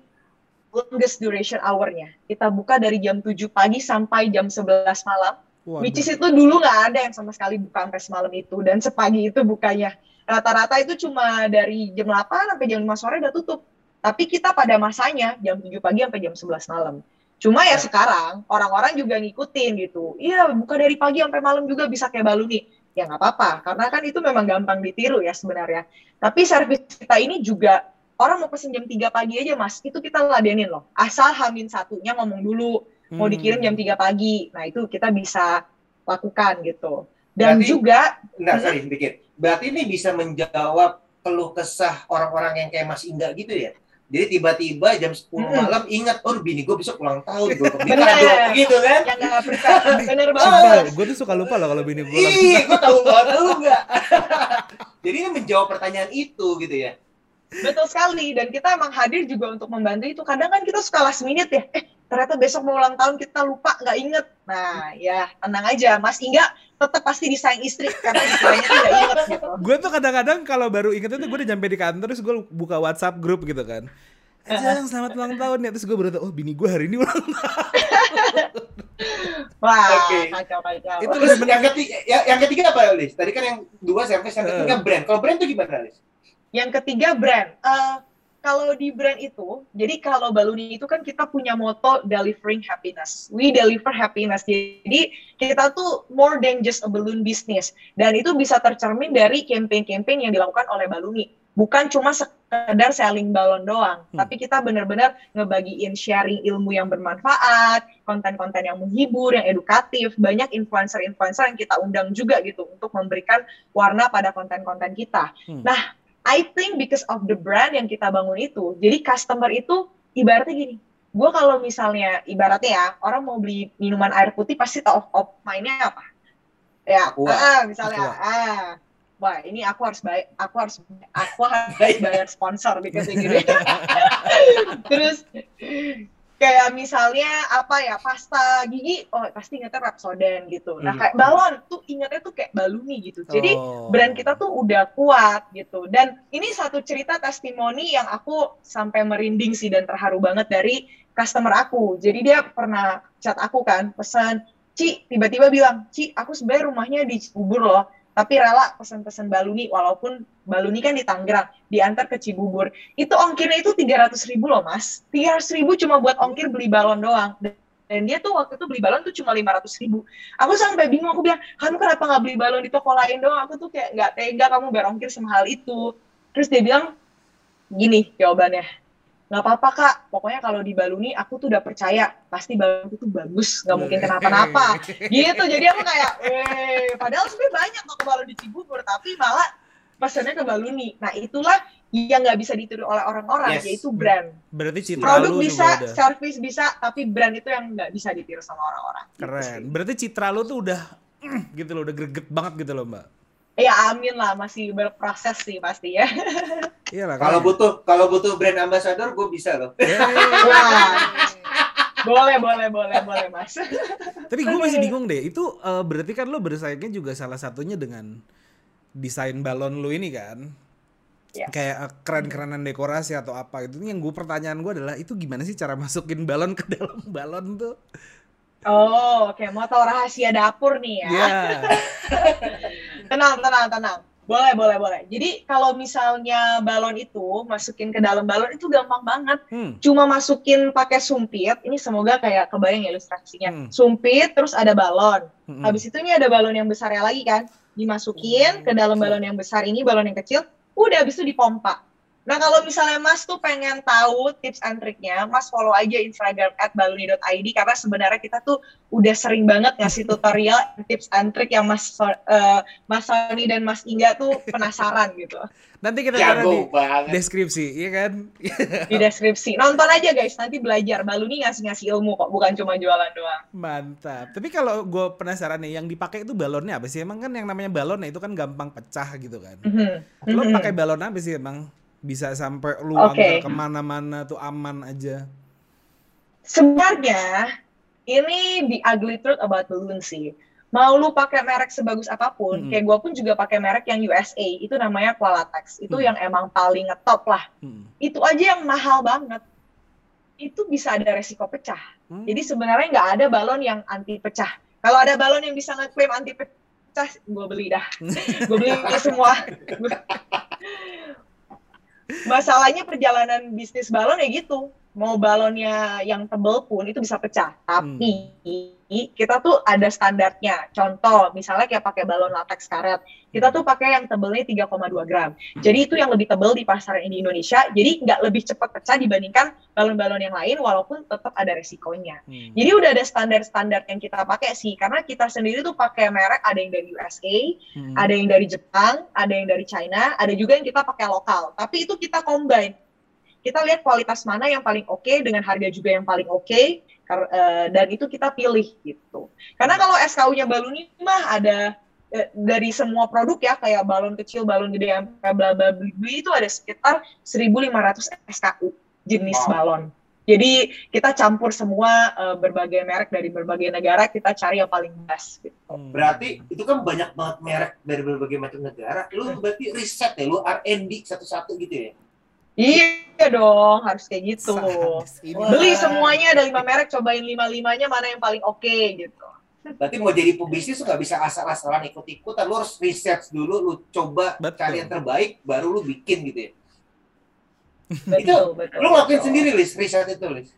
[0.73, 2.12] longest duration hour-nya.
[2.29, 5.35] Kita buka dari jam 7 pagi sampai jam 11 malam.
[5.69, 5.85] Waduh.
[5.85, 8.57] Which is itu dulu nggak ada yang sama sekali buka sampai semalam itu.
[8.64, 9.97] Dan sepagi itu bukanya.
[10.29, 13.61] Rata-rata itu cuma dari jam 8 sampai jam 5 sore udah tutup.
[13.99, 16.97] Tapi kita pada masanya jam 7 pagi sampai jam 11 malam.
[17.38, 20.19] Cuma ya sekarang orang-orang juga ngikutin gitu.
[20.19, 22.67] Iya, buka dari pagi sampai malam juga bisa kayak Baluni
[22.99, 25.87] ya nggak apa-apa karena kan itu memang gampang ditiru ya sebenarnya
[26.19, 27.87] tapi servis kita ini juga
[28.19, 32.19] orang mau pesen jam 3 pagi aja mas itu kita ladenin loh asal hamin satunya
[32.19, 32.83] ngomong dulu
[33.15, 33.35] mau hmm.
[33.39, 35.63] dikirim jam 3 pagi nah itu kita bisa
[36.09, 37.07] lakukan gitu
[37.39, 38.01] Dan berarti, juga,
[38.35, 38.65] enggak hmm?
[38.67, 39.13] sorry sedikit.
[39.39, 40.91] Berarti ini bisa menjawab
[41.23, 43.71] keluh kesah orang-orang yang kayak Mas Indah gitu ya?
[44.09, 45.53] Jadi tiba-tiba jam 10 hmm.
[45.53, 49.05] malam ingat, oh bini gue besok ulang tahun, gue bener, gitu kan?
[49.05, 49.40] Yang gak
[50.09, 50.85] bener banget.
[50.97, 53.83] gue tuh suka lupa loh kalau bini gue Ih, gue tahu banget lu enggak.
[55.05, 56.97] Jadi ini menjawab pertanyaan itu gitu ya.
[57.53, 60.25] Betul sekali, dan kita emang hadir juga untuk membantu itu.
[60.25, 63.77] Kadang kan kita suka last minute ya, eh ternyata besok mau ulang tahun kita lupa,
[63.81, 64.27] nggak inget.
[64.49, 66.44] Nah ya tenang aja, Mas Inga
[66.79, 69.49] tetap pasti disayang istri karena istrinya tuh gak inget gitu.
[69.66, 72.79] gue tuh kadang-kadang kalau baru inget itu gue udah nyampe di kantor terus gue buka
[72.79, 73.90] WhatsApp grup gitu kan.
[74.49, 77.75] Ajang selamat ulang tahun ya terus gue baru oh bini gue hari ini ulang tahun.
[79.62, 80.31] Wah, okay.
[80.31, 80.99] kacau kacau.
[81.03, 83.14] Itu terus yang ketiga, yang, yang ketiga apa Lis?
[83.14, 85.03] Tadi kan yang dua service, yang ketiga brand.
[85.07, 85.99] Kalau brand tuh gimana Lis?
[86.55, 87.59] Yang ketiga brand.
[87.62, 87.99] Uh,
[88.38, 93.27] kalau di brand itu, jadi kalau Baluni itu kan kita punya moto delivering happiness.
[93.35, 94.46] We deliver happiness.
[94.46, 97.74] Jadi kita tuh more than just a balloon business.
[97.98, 101.27] Dan itu bisa tercermin dari campaign-campaign yang dilakukan oleh Baluni.
[101.59, 104.14] Bukan cuma sekedar selling balon doang, hmm.
[104.14, 111.51] tapi kita benar-benar ngebagiin sharing ilmu yang bermanfaat, konten-konten yang menghibur, yang edukatif, banyak influencer-influencer
[111.51, 113.42] yang kita undang juga gitu untuk memberikan
[113.74, 115.35] warna pada konten-konten kita.
[115.51, 115.66] Hmm.
[115.66, 120.55] Nah, I think because of the brand yang kita bangun itu, jadi customer itu ibaratnya
[120.55, 120.77] gini,
[121.15, 125.93] gue kalau misalnya ibaratnya ya orang mau beli minuman air putih pasti tahu of mainnya
[125.93, 126.05] apa.
[126.89, 128.81] Ya ah misalnya ah
[129.19, 130.77] wah ini aku harus bayar aku harus
[131.11, 133.43] aku harus bayar sponsor because gini
[134.91, 135.27] terus
[136.38, 140.79] kayak misalnya apa ya pasta gigi oh pasti ingetnya Rapsoden gitu.
[140.79, 143.27] Nah kayak balon tuh ingetnya tuh kayak baluni gitu.
[143.27, 143.90] Jadi oh.
[143.90, 145.90] brand kita tuh udah kuat gitu.
[145.90, 151.51] Dan ini satu cerita testimoni yang aku sampai merinding sih dan terharu banget dari customer
[151.59, 151.98] aku.
[151.98, 154.46] Jadi dia pernah chat aku kan pesan
[154.79, 157.83] Ci tiba-tiba bilang Ci aku sebenarnya rumahnya di Cibubur loh
[158.19, 162.67] tapi rela pesan-pesan baluni walaupun baluni kan di Tangerang diantar ke Cibubur.
[162.99, 165.07] Itu ongkirnya itu tiga ratus ribu loh mas.
[165.15, 167.39] tiga ratus ribu cuma buat ongkir beli balon doang.
[167.87, 170.03] Dan dia tuh waktu itu beli balon tuh cuma lima ratus ribu.
[170.35, 173.47] Aku sampai bingung aku bilang kamu kenapa nggak beli balon di toko lain doang?
[173.47, 175.95] Aku tuh kayak nggak tega kamu bayar ongkir semahal itu.
[176.35, 176.99] Terus dia bilang
[177.71, 178.67] gini jawabannya
[179.29, 179.95] nggak apa-apa kak.
[180.09, 184.81] Pokoknya kalau di Baluni aku tuh udah percaya pasti balon itu bagus nggak mungkin kenapa-napa.
[185.14, 189.49] Gitu jadi aku kayak eh padahal sebenarnya banyak toko balon di Cibubur tapi malah
[189.99, 191.59] pesannya ke Baluni nah itulah
[191.91, 193.64] yang nggak bisa ditiru oleh orang-orang yes.
[193.64, 194.33] yaitu brand.
[194.53, 198.45] Berarti citra produk lu bisa juga service bisa tapi brand itu yang nggak bisa ditiru
[198.45, 199.05] sama orang-orang.
[199.17, 199.61] Keren.
[199.64, 200.81] Gitu berarti citra lu tuh udah
[201.59, 203.05] gitu loh udah greget banget gitu loh mbak
[203.59, 206.07] ya amin lah masih berproses sih pasti ya
[206.88, 209.77] Iya Kalau butuh kalau butuh brand ambassador gue bisa loh.
[212.09, 213.61] boleh boleh boleh boleh mas.
[214.31, 215.29] Tapi gue masih bingung deh.
[215.29, 218.25] Itu uh, berarti kan lo bersaingnya juga salah satunya dengan
[218.97, 220.49] desain balon lo ini kan?
[221.37, 221.53] Ya.
[221.53, 223.77] Kayak uh, keren-kerenan dekorasi atau apa itu.
[223.85, 227.77] Yang gue pertanyaan gue adalah itu gimana sih cara masukin balon ke dalam balon tuh?
[228.64, 229.38] Oh, oke.
[229.38, 229.53] Okay.
[229.53, 231.09] Mau tahu rahasia dapur nih ya?
[231.12, 231.61] Yeah.
[233.09, 234.01] Tenang, tenang, tenang.
[234.29, 235.01] Boleh, boleh, boleh.
[235.09, 239.40] Jadi kalau misalnya balon itu masukin ke dalam balon itu gampang banget.
[239.49, 239.81] Hmm.
[239.81, 241.57] Cuma masukin pakai sumpit.
[241.64, 243.49] Ini semoga kayak kebayang ilustrasinya.
[243.49, 243.68] Hmm.
[243.73, 245.33] Sumpit, terus ada balon.
[245.49, 245.64] Hmm.
[245.64, 247.49] Habis itu ini ada balon yang besarnya lagi kan.
[247.73, 248.64] Dimasukin hmm.
[248.68, 250.44] ke dalam balon yang besar ini, balon yang kecil.
[250.77, 251.88] Udah habis itu dipompa.
[252.29, 256.77] Nah kalau misalnya Mas tuh pengen tahu tips and triknya, Mas follow aja Instagram at
[256.77, 258.61] baluni.id karena sebenarnya kita tuh
[258.93, 260.61] udah sering banget ngasih tutorial
[260.93, 265.41] tips and trik yang Mas uh, Mas Sony dan Mas Inga tuh penasaran gitu.
[265.79, 267.14] Nanti kita taruh di banget.
[267.17, 268.12] deskripsi, iya kan?
[268.91, 269.55] di deskripsi.
[269.55, 271.07] Nonton aja guys, nanti belajar.
[271.07, 273.43] Baluni ngasih-ngasih ilmu kok, bukan cuma jualan doang.
[273.55, 274.35] Mantap.
[274.35, 277.07] Tapi kalau gue penasaran nih, yang dipakai itu balonnya apa sih?
[277.07, 279.55] Emang kan yang namanya balon itu kan gampang pecah gitu kan.
[279.62, 279.93] Mm -hmm.
[280.35, 280.57] Lo mm -hmm.
[280.59, 281.71] pakai balon apa sih emang?
[281.99, 283.43] Bisa sampai lu okay.
[283.43, 285.27] ke mana-mana tuh aman aja?
[286.47, 287.53] Sebenarnya
[288.09, 290.33] ini the ugly truth about balloon sih.
[290.69, 292.71] Mau lu pakai merek sebagus apa pun, hmm.
[292.73, 295.81] kayak gue pun juga pakai merek yang USA, itu namanya Qualatex.
[295.81, 296.05] Itu hmm.
[296.05, 297.49] yang emang paling ngetop lah.
[297.65, 297.89] Hmm.
[297.97, 299.41] Itu aja yang mahal banget.
[300.37, 301.81] Itu bisa ada resiko pecah.
[302.13, 302.29] Hmm.
[302.29, 304.61] Jadi sebenarnya nggak ada balon yang anti pecah.
[304.85, 307.85] Kalau ada balon yang bisa ngeklaim anti pecah, gue beli dah.
[308.49, 309.33] gue beli semua.
[312.25, 317.55] masalahnya perjalanan bisnis balon ya gitu mau balonnya yang tebel pun itu bisa pecah.
[317.63, 319.15] Tapi hmm.
[319.15, 320.75] kita tuh ada standarnya.
[320.75, 322.99] Contoh, misalnya kayak pakai balon latex karet,
[323.31, 325.39] kita tuh pakai yang tebelnya 3,2 gram.
[325.63, 327.71] Jadi itu yang lebih tebel di pasaran di Indonesia.
[327.71, 332.19] Jadi nggak lebih cepat pecah dibandingkan balon-balon yang lain, walaupun tetap ada resikonya.
[332.27, 332.51] Hmm.
[332.59, 336.59] Jadi udah ada standar-standar yang kita pakai sih, karena kita sendiri tuh pakai merek ada
[336.59, 337.39] yang dari USA,
[337.79, 337.95] hmm.
[337.95, 341.55] ada yang dari Jepang, ada yang dari China, ada juga yang kita pakai lokal.
[341.55, 342.88] Tapi itu kita combine
[343.42, 346.83] kita lihat kualitas mana yang paling oke okay, dengan harga juga yang paling oke okay,
[347.11, 349.33] uh, dan itu kita pilih gitu.
[349.57, 351.59] Karena kalau SKU-nya Baluni mah ada
[352.12, 355.72] uh, dari semua produk ya kayak balon kecil, balon gede bla bla bla
[356.07, 358.68] itu ada sekitar 1.500 SKU
[359.09, 359.51] jenis wow.
[359.51, 359.83] balon.
[360.29, 365.40] Jadi kita campur semua uh, berbagai merek dari berbagai negara, kita cari yang paling best.
[365.40, 365.57] Gitu.
[365.64, 365.88] Hmm.
[365.88, 369.09] Berarti itu kan banyak banget merek dari berbagai macam negara.
[369.16, 371.90] Lu berarti riset ya, lu R&D satu-satu gitu ya?
[372.59, 374.59] Iya dong, harus kayak gitu.
[375.23, 379.27] Beli semuanya ada lima merek, cobain lima limanya mana yang paling oke okay, gitu.
[379.79, 384.59] Berarti mau jadi pebisnis nggak bisa asal-asalan ikut-ikutan, lu harus riset dulu, lu coba betul.
[384.59, 386.53] cari yang terbaik, baru lu bikin gitu ya.
[387.88, 390.51] Betul, itu betul, lu ngelakuin sendiri Lis, riset itu Lis?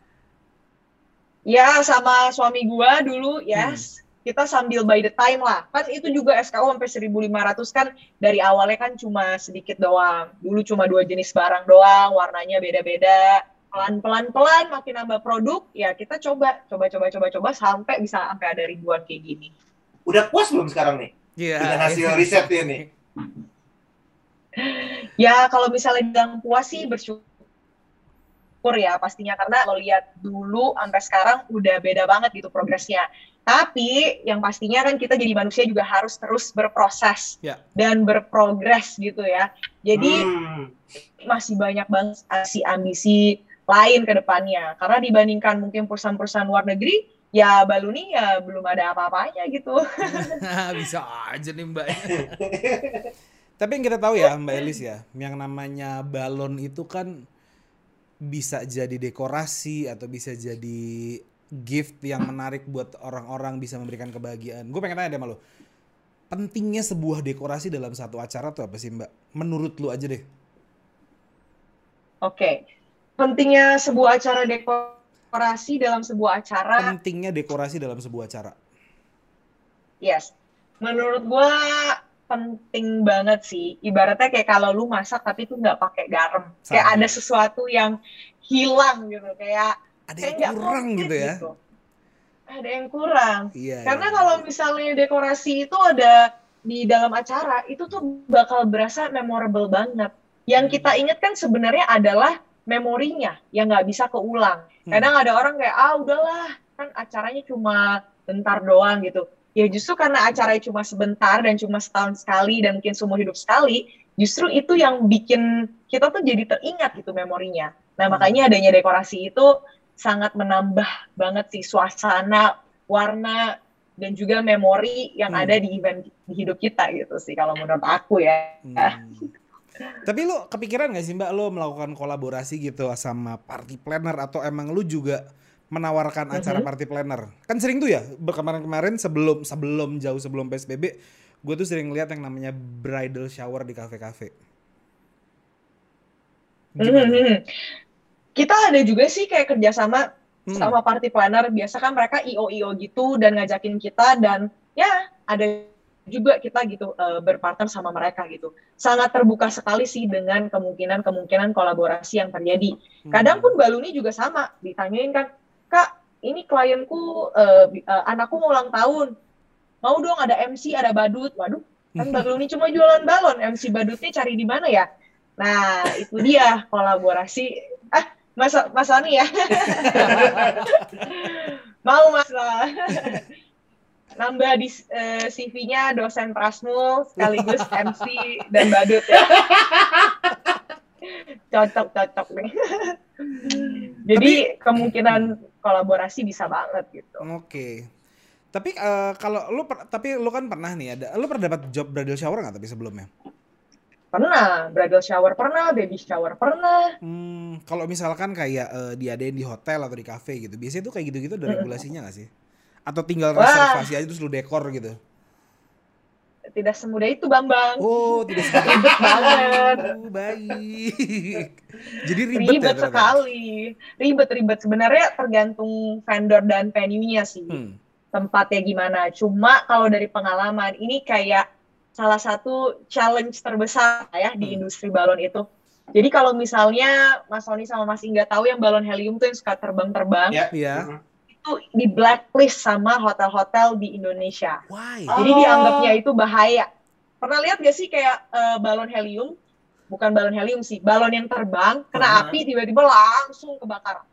[1.45, 4.01] Ya sama suami gua dulu, yes.
[4.01, 5.65] Hmm kita sambil by the time lah.
[5.73, 7.87] Kan itu juga SKU sampai 1500 kan
[8.21, 10.29] dari awalnya kan cuma sedikit doang.
[10.41, 13.45] Dulu cuma dua jenis barang doang, warnanya beda-beda.
[13.71, 18.47] Pelan-pelan pelan makin nambah produk, ya kita coba coba coba coba coba sampai bisa sampai
[18.51, 19.47] ada ribuan kayak gini.
[20.03, 21.11] Udah puas belum sekarang nih?
[21.39, 21.49] Iya.
[21.49, 21.59] Yeah.
[21.63, 22.79] Dengan hasil riset ini.
[25.23, 27.23] ya kalau misalnya bilang puas sih bersyukur
[28.61, 33.09] bersyukur ya pastinya karena lo lihat dulu sampai sekarang udah beda banget gitu progresnya.
[33.51, 37.59] Tapi yang pastinya kan kita jadi manusia juga harus terus berproses yeah.
[37.75, 39.51] dan berprogres gitu ya.
[39.83, 40.63] Jadi hmm.
[41.27, 44.79] masih banyak banget ambisi-ambisi lain ke depannya.
[44.79, 49.75] Karena dibandingkan mungkin perusahaan-perusahaan luar negeri, ya Baluni ya belum ada apa-apanya gitu.
[50.79, 51.87] Bisa aja nih Mbak.
[53.59, 57.27] Tapi yang kita tahu ya Mbak Elis ya, yang namanya balon itu kan
[58.21, 61.17] bisa jadi dekorasi atau bisa jadi
[61.51, 64.71] gift yang menarik buat orang-orang bisa memberikan kebahagiaan.
[64.71, 65.37] Gue pengen tanya deh sama lo,
[66.31, 69.11] pentingnya sebuah dekorasi dalam satu acara tuh apa sih mbak?
[69.35, 70.23] Menurut lu aja deh.
[72.21, 72.55] Oke, okay.
[73.19, 76.95] pentingnya sebuah acara dekorasi dalam sebuah acara.
[76.95, 78.55] Pentingnya dekorasi dalam sebuah acara.
[79.99, 80.31] Yes,
[80.79, 81.51] menurut gue
[82.31, 83.75] penting banget sih.
[83.83, 86.47] Ibaratnya kayak kalau lu masak tapi tuh nggak pakai garam.
[86.63, 86.71] Sama.
[86.71, 87.99] Kayak ada sesuatu yang
[88.39, 89.27] hilang gitu.
[89.35, 89.75] Kayak
[90.11, 91.33] ada yang kurang gitu ya.
[91.37, 91.51] Gitu.
[92.51, 93.41] Ada yang kurang.
[93.55, 94.15] Iya, Karena iya.
[94.19, 100.11] kalau misalnya dekorasi itu ada di dalam acara itu tuh bakal berasa memorable banget.
[100.45, 100.73] Yang hmm.
[100.75, 104.67] kita ingat kan sebenarnya adalah memorinya yang nggak bisa keulang.
[104.83, 104.91] Hmm.
[104.91, 110.27] Kadang ada orang kayak ah udahlah kan acaranya cuma bentar doang gitu ya justru karena
[110.27, 115.07] acaranya cuma sebentar dan cuma setahun sekali dan mungkin seumur hidup sekali, justru itu yang
[115.11, 117.75] bikin kita tuh jadi teringat gitu memorinya.
[117.99, 118.13] Nah hmm.
[118.15, 119.45] makanya adanya dekorasi itu
[119.95, 122.57] sangat menambah banget sih suasana,
[122.89, 123.57] warna
[123.95, 125.41] dan juga memori yang hmm.
[125.45, 128.57] ada di event di hidup kita gitu sih kalau menurut aku ya.
[128.65, 129.13] Hmm.
[130.05, 134.69] Tapi lu kepikiran gak sih mbak lo melakukan kolaborasi gitu sama party planner atau emang
[134.69, 135.25] lu juga
[135.71, 136.43] menawarkan mm -hmm.
[136.43, 137.21] acara party planner.
[137.47, 140.99] Kan sering tuh ya kemarin-kemarin sebelum sebelum jauh sebelum PSBB,
[141.39, 144.35] gue tuh sering lihat yang namanya bridal shower di kafe-kafe.
[146.75, 147.35] Mm -hmm.
[148.31, 150.15] Kita ada juga sih kayak kerjasama
[150.47, 150.55] hmm.
[150.55, 151.51] sama party planner.
[151.51, 155.67] Biasa kan mereka io io gitu dan ngajakin kita dan ya ada
[156.09, 158.55] juga kita gitu uh, berpartner sama mereka gitu.
[158.79, 162.79] Sangat terbuka sekali sih dengan kemungkinan-kemungkinan kolaborasi yang terjadi.
[163.07, 165.29] Kadang pun Baluni juga sama, ditanyain kan,
[165.71, 169.17] kak ini klienku uh, uh, anakku mau ulang tahun
[169.81, 174.13] mau dong ada MC ada badut waduh kan baru ini cuma jualan balon MC badutnya
[174.13, 174.85] cari di mana ya
[175.35, 177.57] nah itu dia kolaborasi
[178.41, 179.25] mas mas Ani ya
[181.87, 182.29] mau mas
[184.17, 188.03] nambah di uh, eh, CV-nya dosen Prasmul sekaligus MC
[188.49, 189.21] dan badut ya
[191.53, 192.49] cocok cocok nih
[194.09, 195.21] jadi Tapi, kemungkinan
[195.61, 197.21] kolaborasi bisa banget gitu.
[197.21, 197.45] Oke.
[197.45, 197.73] Okay.
[198.51, 202.19] Tapi uh, kalau lu tapi lu kan pernah nih ada lu pernah dapat job bridal
[202.19, 203.07] shower nggak tapi sebelumnya?
[204.11, 206.99] Pernah, bridal shower pernah, baby shower pernah.
[206.99, 211.15] Hmm, kalau misalkan kayak uh, diadain di hotel atau di cafe gitu, biasanya tuh kayak
[211.15, 212.27] gitu-gitu ada regulasinya nggak sih?
[212.83, 213.99] Atau tinggal reservasi Wah.
[214.03, 214.99] aja terus lu dekor gitu?
[216.51, 217.79] tidak semudah itu Bambang.
[217.79, 219.77] Oh, tidak semudah ribet banget.
[219.79, 221.49] Oh, baik.
[222.11, 223.45] Jadi ribet, ya ribet ya, sekali.
[223.97, 227.47] Ribet-ribet sebenarnya tergantung vendor dan venue-nya sih.
[227.47, 227.79] Hmm.
[228.11, 229.07] Tempatnya gimana.
[229.15, 231.47] Cuma kalau dari pengalaman ini kayak
[231.91, 234.39] salah satu challenge terbesar ya hmm.
[234.39, 235.43] di industri balon itu.
[235.91, 239.59] Jadi kalau misalnya Mas Sony sama Mas Inga tahu yang balon helium tuh yang suka
[239.59, 240.31] terbang-terbang.
[240.31, 240.47] Iya.
[240.55, 240.81] Yeah.
[240.87, 244.61] Hmm itu di blacklist sama hotel-hotel di Indonesia.
[244.69, 245.09] Why?
[245.09, 245.37] Jadi oh.
[245.41, 246.69] dianggapnya itu bahaya.
[247.17, 249.33] Pernah lihat gak sih kayak uh, balon helium?
[249.89, 252.21] Bukan balon helium sih, balon yang terbang kena uh -huh.
[252.29, 254.05] api tiba-tiba langsung kebakar.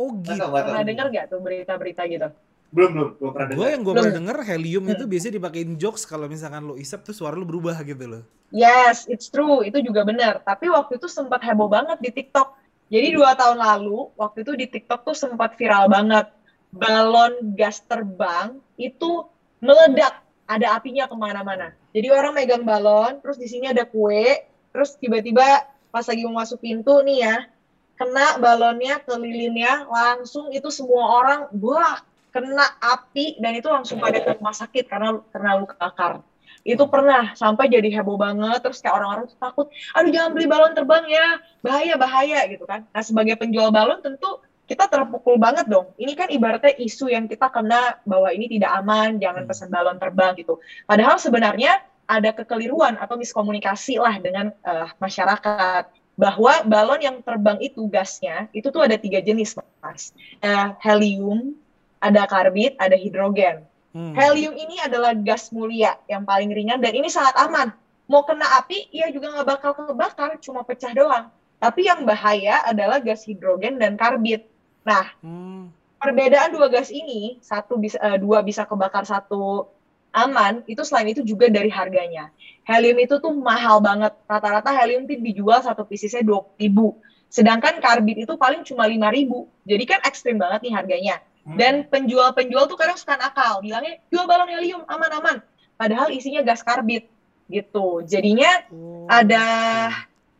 [0.00, 0.40] Oh gitu.
[0.40, 2.28] Pernah dengar gak tuh berita-berita gitu?
[2.70, 3.58] Belum belum, belum pernah dengar.
[3.58, 4.94] Gue yang gue pernah denger helium hmm.
[4.94, 8.22] itu biasanya dipakein jokes kalau misalkan lo isap tuh suara lo berubah gitu loh.
[8.54, 10.42] Yes, it's true, itu juga benar.
[10.42, 12.54] Tapi waktu itu sempat heboh banget di TikTok.
[12.90, 16.26] Jadi dua tahun lalu, waktu itu di TikTok tuh sempat viral banget
[16.70, 19.26] balon gas terbang itu
[19.58, 21.74] meledak, ada apinya ke mana-mana.
[21.90, 26.62] Jadi orang megang balon, terus di sini ada kue, terus tiba-tiba pas lagi mau masuk
[26.62, 27.36] pintu nih ya,
[27.98, 34.22] kena balonnya ke lilinnya, langsung itu semua orang, wah kena api dan itu langsung pada
[34.22, 36.24] ke rumah sakit karena karena luka bakar.
[36.60, 41.04] Itu pernah sampai jadi heboh banget, terus kayak orang-orang takut, aduh jangan beli balon terbang
[41.08, 41.26] ya,
[41.64, 42.84] bahaya bahaya gitu kan.
[42.92, 45.90] Nah sebagai penjual balon tentu kita terpukul banget dong.
[45.98, 49.50] Ini kan ibaratnya isu yang kita kena bahwa ini tidak aman, jangan hmm.
[49.50, 50.62] pesan balon terbang gitu.
[50.86, 57.86] Padahal sebenarnya ada kekeliruan atau miskomunikasi lah dengan uh, masyarakat bahwa balon yang terbang itu
[57.90, 61.58] gasnya itu tuh ada tiga jenis mas, uh, helium,
[62.00, 63.62] ada karbit, ada hidrogen.
[63.92, 64.16] Hmm.
[64.16, 67.70] Helium ini adalah gas mulia yang paling ringan dan ini sangat aman.
[68.10, 71.30] Mau kena api, ia juga nggak bakal kebakar, cuma pecah doang.
[71.60, 74.48] Tapi yang bahaya adalah gas hidrogen dan karbit.
[74.82, 75.70] Nah, hmm.
[76.00, 79.68] perbedaan dua gas ini, satu bisa uh, dua bisa kebakar satu
[80.10, 82.32] aman, itu selain itu juga dari harganya.
[82.66, 84.14] Helium itu tuh mahal banget.
[84.26, 86.98] Rata-rata helium itu dijual satu piecesnya dua ribu.
[87.30, 89.46] Sedangkan karbit itu paling cuma lima ribu.
[89.62, 91.16] Jadi kan ekstrim banget nih harganya.
[91.44, 91.56] Hmm.
[91.56, 95.40] Dan penjual-penjual tuh kadang suka nakal, bilangnya jual balon helium aman-aman.
[95.80, 97.08] Padahal isinya gas karbit
[97.48, 98.04] gitu.
[98.04, 99.08] Jadinya oh.
[99.08, 99.44] ada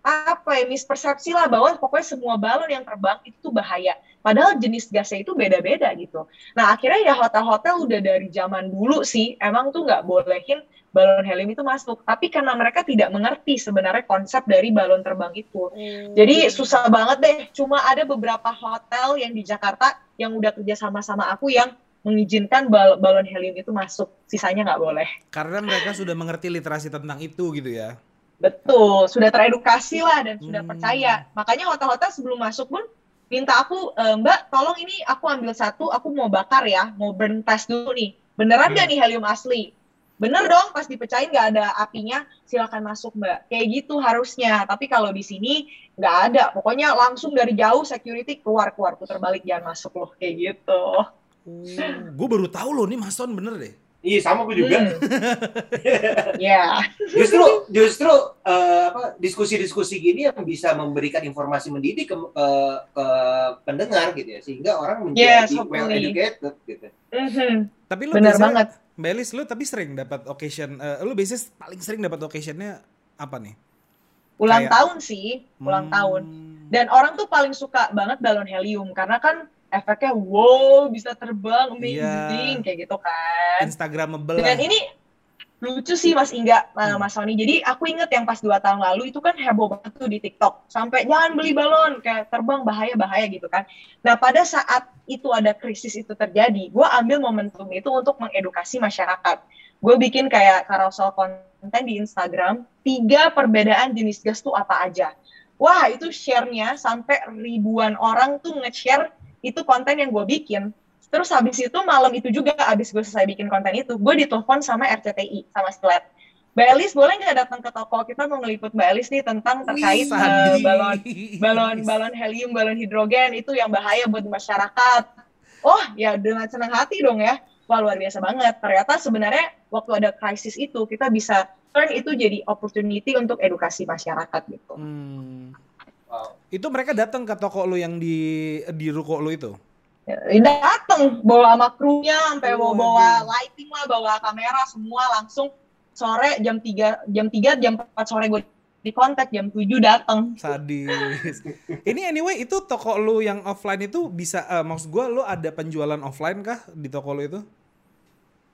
[0.00, 3.96] apa ya mispersepsi lah bahwa pokoknya semua balon yang terbang itu tuh bahaya.
[4.20, 6.28] Padahal jenis gasnya itu beda-beda gitu.
[6.52, 10.60] Nah akhirnya ya hotel-hotel udah dari zaman dulu sih emang tuh nggak bolehin
[10.92, 12.02] balon helium itu masuk.
[12.04, 15.70] Tapi karena mereka tidak mengerti sebenarnya konsep dari balon terbang itu.
[15.72, 16.12] Hmm.
[16.12, 17.38] Jadi susah banget deh.
[17.56, 22.96] Cuma ada beberapa hotel yang di Jakarta yang udah kerja sama-sama aku yang mengizinkan bal
[23.00, 24.12] balon helium itu masuk.
[24.28, 25.08] Sisanya nggak boleh.
[25.32, 27.96] Karena mereka sudah mengerti literasi tentang itu gitu ya.
[28.40, 30.70] Betul, sudah teredukasi lah dan sudah hmm.
[30.72, 31.28] percaya.
[31.36, 32.84] Makanya hotel-hotel sebelum masuk pun
[33.30, 37.46] minta aku, e, Mbak, tolong ini aku ambil satu, aku mau bakar ya, mau burn
[37.46, 38.18] test dulu nih.
[38.34, 38.92] Beneran nggak hmm.
[38.92, 39.70] nih helium asli?
[40.20, 43.48] Bener dong, pas dipecahin nggak ada apinya, silakan masuk Mbak.
[43.48, 44.68] Kayak gitu harusnya.
[44.68, 46.44] Tapi kalau di sini nggak ada.
[46.52, 50.82] Pokoknya langsung dari jauh security keluar keluar putar balik jangan masuk loh kayak gitu.
[51.00, 51.08] Oh,
[52.12, 53.72] gue baru tahu loh nih Mason bener deh.
[54.00, 54.76] Iya sama gue juga.
[54.80, 54.96] Hmm.
[56.40, 56.88] Iya.
[57.12, 62.46] justru justru uh, apa diskusi-diskusi gini yang bisa memberikan informasi mendidik ke, ke,
[62.96, 63.06] ke
[63.68, 66.88] pendengar gitu ya sehingga orang menjadi yes, well educated gitu.
[67.12, 67.54] Mm-hmm.
[67.92, 68.68] Tapi lu Benar banget.
[68.96, 72.80] Belis lu tapi sering dapat occasion uh, lu biasanya paling sering dapat occasionnya
[73.20, 73.54] apa nih?
[74.40, 74.72] Ulang Kayak...
[74.72, 75.94] tahun sih, ulang hmm.
[75.94, 76.22] tahun.
[76.72, 82.60] Dan orang tuh paling suka banget balon helium karena kan efeknya wow bisa terbang amazing
[82.60, 82.62] yeah.
[82.62, 83.62] kayak gitu kan.
[83.64, 85.00] Instagramable dan ini
[85.60, 86.96] lucu sih Mas Ingga hmm.
[86.96, 87.36] Mas Sony.
[87.36, 90.66] Jadi aku inget yang pas dua tahun lalu itu kan heboh banget tuh di TikTok.
[90.72, 93.68] Sampai jangan beli balon kayak terbang bahaya bahaya gitu kan.
[94.00, 99.44] Nah pada saat itu ada krisis itu terjadi gue ambil momentum itu untuk mengedukasi masyarakat.
[99.80, 105.12] Gue bikin kayak carousel konten di Instagram tiga perbedaan jenis gas tuh apa aja.
[105.60, 110.72] Wah itu share-nya sampai ribuan orang tuh nge-share itu konten yang gue bikin.
[111.10, 114.86] Terus habis itu malam itu juga habis gue selesai bikin konten itu gue ditelepon sama
[114.86, 116.06] RCTI sama Sklet
[116.50, 118.02] Mbak Elis boleh nggak datang ke toko?
[118.02, 120.98] Kita mau ngeliput Mbak Elis nih tentang terkait uh, balon
[121.38, 123.38] balon balon helium balon hidrogen.
[123.38, 125.04] Itu yang bahaya buat masyarakat.
[125.62, 127.38] Oh ya dengan senang hati dong ya.
[127.70, 128.58] Wah luar biasa banget.
[128.58, 134.42] Ternyata sebenarnya waktu ada krisis itu kita bisa turn itu jadi opportunity untuk edukasi masyarakat
[134.50, 134.74] gitu.
[134.74, 135.54] Hmm.
[136.50, 139.54] Itu mereka datang ke toko lu yang di di ruko lu itu?
[140.10, 145.54] Ya, datang bawa sama krunya sampai oh, bawa, bawa lighting lah, bawa kamera semua langsung
[145.94, 148.42] sore jam 3 jam 3 jam 4 sore gue
[148.80, 150.34] di kontak jam 7 datang.
[150.40, 151.44] Sadis.
[151.84, 156.00] Ini anyway itu toko lu yang offline itu bisa uh, maksud gue lu ada penjualan
[156.00, 157.40] offline kah di toko lu itu?